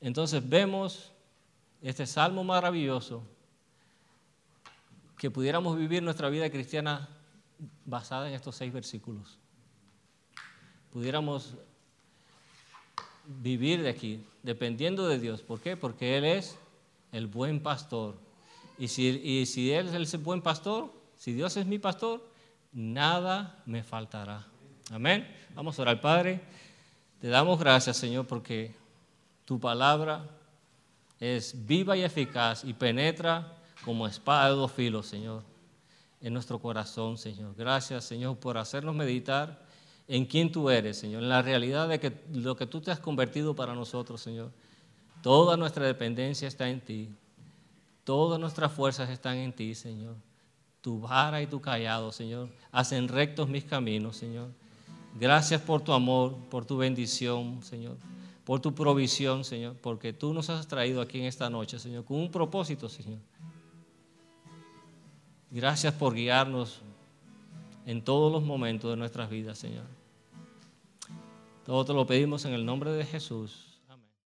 Entonces 0.00 0.48
vemos 0.48 1.12
este 1.82 2.06
salmo 2.06 2.44
maravilloso 2.44 3.22
que 5.18 5.30
pudiéramos 5.30 5.76
vivir 5.76 6.02
nuestra 6.02 6.28
vida 6.30 6.48
cristiana 6.48 7.08
basada 7.84 8.28
en 8.28 8.34
estos 8.34 8.56
seis 8.56 8.72
versículos. 8.72 9.38
Pudiéramos 10.92 11.54
vivir 13.28 13.82
de 13.82 13.90
aquí, 13.90 14.24
dependiendo 14.42 15.06
de 15.06 15.18
Dios. 15.18 15.42
¿Por 15.42 15.60
qué? 15.60 15.76
Porque 15.76 16.16
Él 16.16 16.24
es 16.24 16.58
el 17.12 17.26
buen 17.26 17.60
pastor. 17.60 18.16
Y 18.78 18.88
si, 18.88 19.08
y 19.08 19.46
si 19.46 19.72
Él 19.72 19.88
es 19.94 20.14
el 20.14 20.20
buen 20.20 20.40
pastor, 20.40 20.92
si 21.16 21.32
Dios 21.32 21.56
es 21.56 21.66
mi 21.66 21.78
pastor, 21.78 22.24
nada 22.72 23.62
me 23.66 23.82
faltará. 23.82 24.46
Amén. 24.90 25.28
Vamos 25.54 25.78
a 25.78 25.82
orar, 25.82 26.00
Padre. 26.00 26.40
Te 27.20 27.28
damos 27.28 27.58
gracias, 27.58 27.96
Señor, 27.96 28.26
porque 28.26 28.74
tu 29.44 29.58
palabra 29.58 30.24
es 31.20 31.66
viva 31.66 31.96
y 31.96 32.02
eficaz 32.02 32.64
y 32.64 32.72
penetra 32.72 33.56
como 33.84 34.06
espada 34.06 34.50
de 34.50 34.54
dos 34.54 34.72
filos, 34.72 35.06
Señor, 35.06 35.42
en 36.20 36.32
nuestro 36.32 36.58
corazón, 36.58 37.18
Señor. 37.18 37.54
Gracias, 37.56 38.04
Señor, 38.04 38.38
por 38.38 38.56
hacernos 38.56 38.94
meditar 38.94 39.66
en 40.08 40.24
quién 40.24 40.50
tú 40.50 40.70
eres, 40.70 40.96
Señor, 40.96 41.22
en 41.22 41.28
la 41.28 41.42
realidad 41.42 41.86
de 41.86 42.00
que 42.00 42.12
lo 42.32 42.56
que 42.56 42.66
tú 42.66 42.80
te 42.80 42.90
has 42.90 42.98
convertido 42.98 43.54
para 43.54 43.74
nosotros, 43.74 44.22
Señor. 44.22 44.50
Toda 45.22 45.56
nuestra 45.56 45.84
dependencia 45.84 46.48
está 46.48 46.68
en 46.70 46.80
ti. 46.80 47.10
Todas 48.04 48.40
nuestras 48.40 48.72
fuerzas 48.72 49.10
están 49.10 49.36
en 49.36 49.52
ti, 49.52 49.74
Señor. 49.74 50.16
Tu 50.80 50.98
vara 50.98 51.42
y 51.42 51.46
tu 51.46 51.60
callado, 51.60 52.10
Señor, 52.10 52.48
hacen 52.72 53.08
rectos 53.08 53.48
mis 53.48 53.64
caminos, 53.64 54.16
Señor. 54.16 54.48
Gracias 55.20 55.60
por 55.60 55.82
tu 55.82 55.92
amor, 55.92 56.36
por 56.48 56.64
tu 56.64 56.78
bendición, 56.78 57.62
Señor, 57.62 57.98
por 58.44 58.60
tu 58.60 58.74
provisión, 58.74 59.44
Señor, 59.44 59.76
porque 59.82 60.14
tú 60.14 60.32
nos 60.32 60.48
has 60.48 60.66
traído 60.66 61.02
aquí 61.02 61.18
en 61.18 61.26
esta 61.26 61.50
noche, 61.50 61.78
Señor, 61.78 62.04
con 62.04 62.18
un 62.18 62.30
propósito, 62.30 62.88
Señor. 62.88 63.18
Gracias 65.50 65.92
por 65.92 66.14
guiarnos 66.14 66.80
en 67.84 68.02
todos 68.02 68.30
los 68.30 68.42
momentos 68.42 68.90
de 68.90 68.96
nuestras 68.96 69.28
vidas, 69.28 69.58
Señor. 69.58 69.97
Todo 71.68 71.84
te 71.84 71.92
lo 71.92 72.06
pedimos 72.06 72.46
en 72.46 72.54
el 72.54 72.64
nombre 72.64 72.92
de 72.92 73.04
Jesús. 73.04 73.67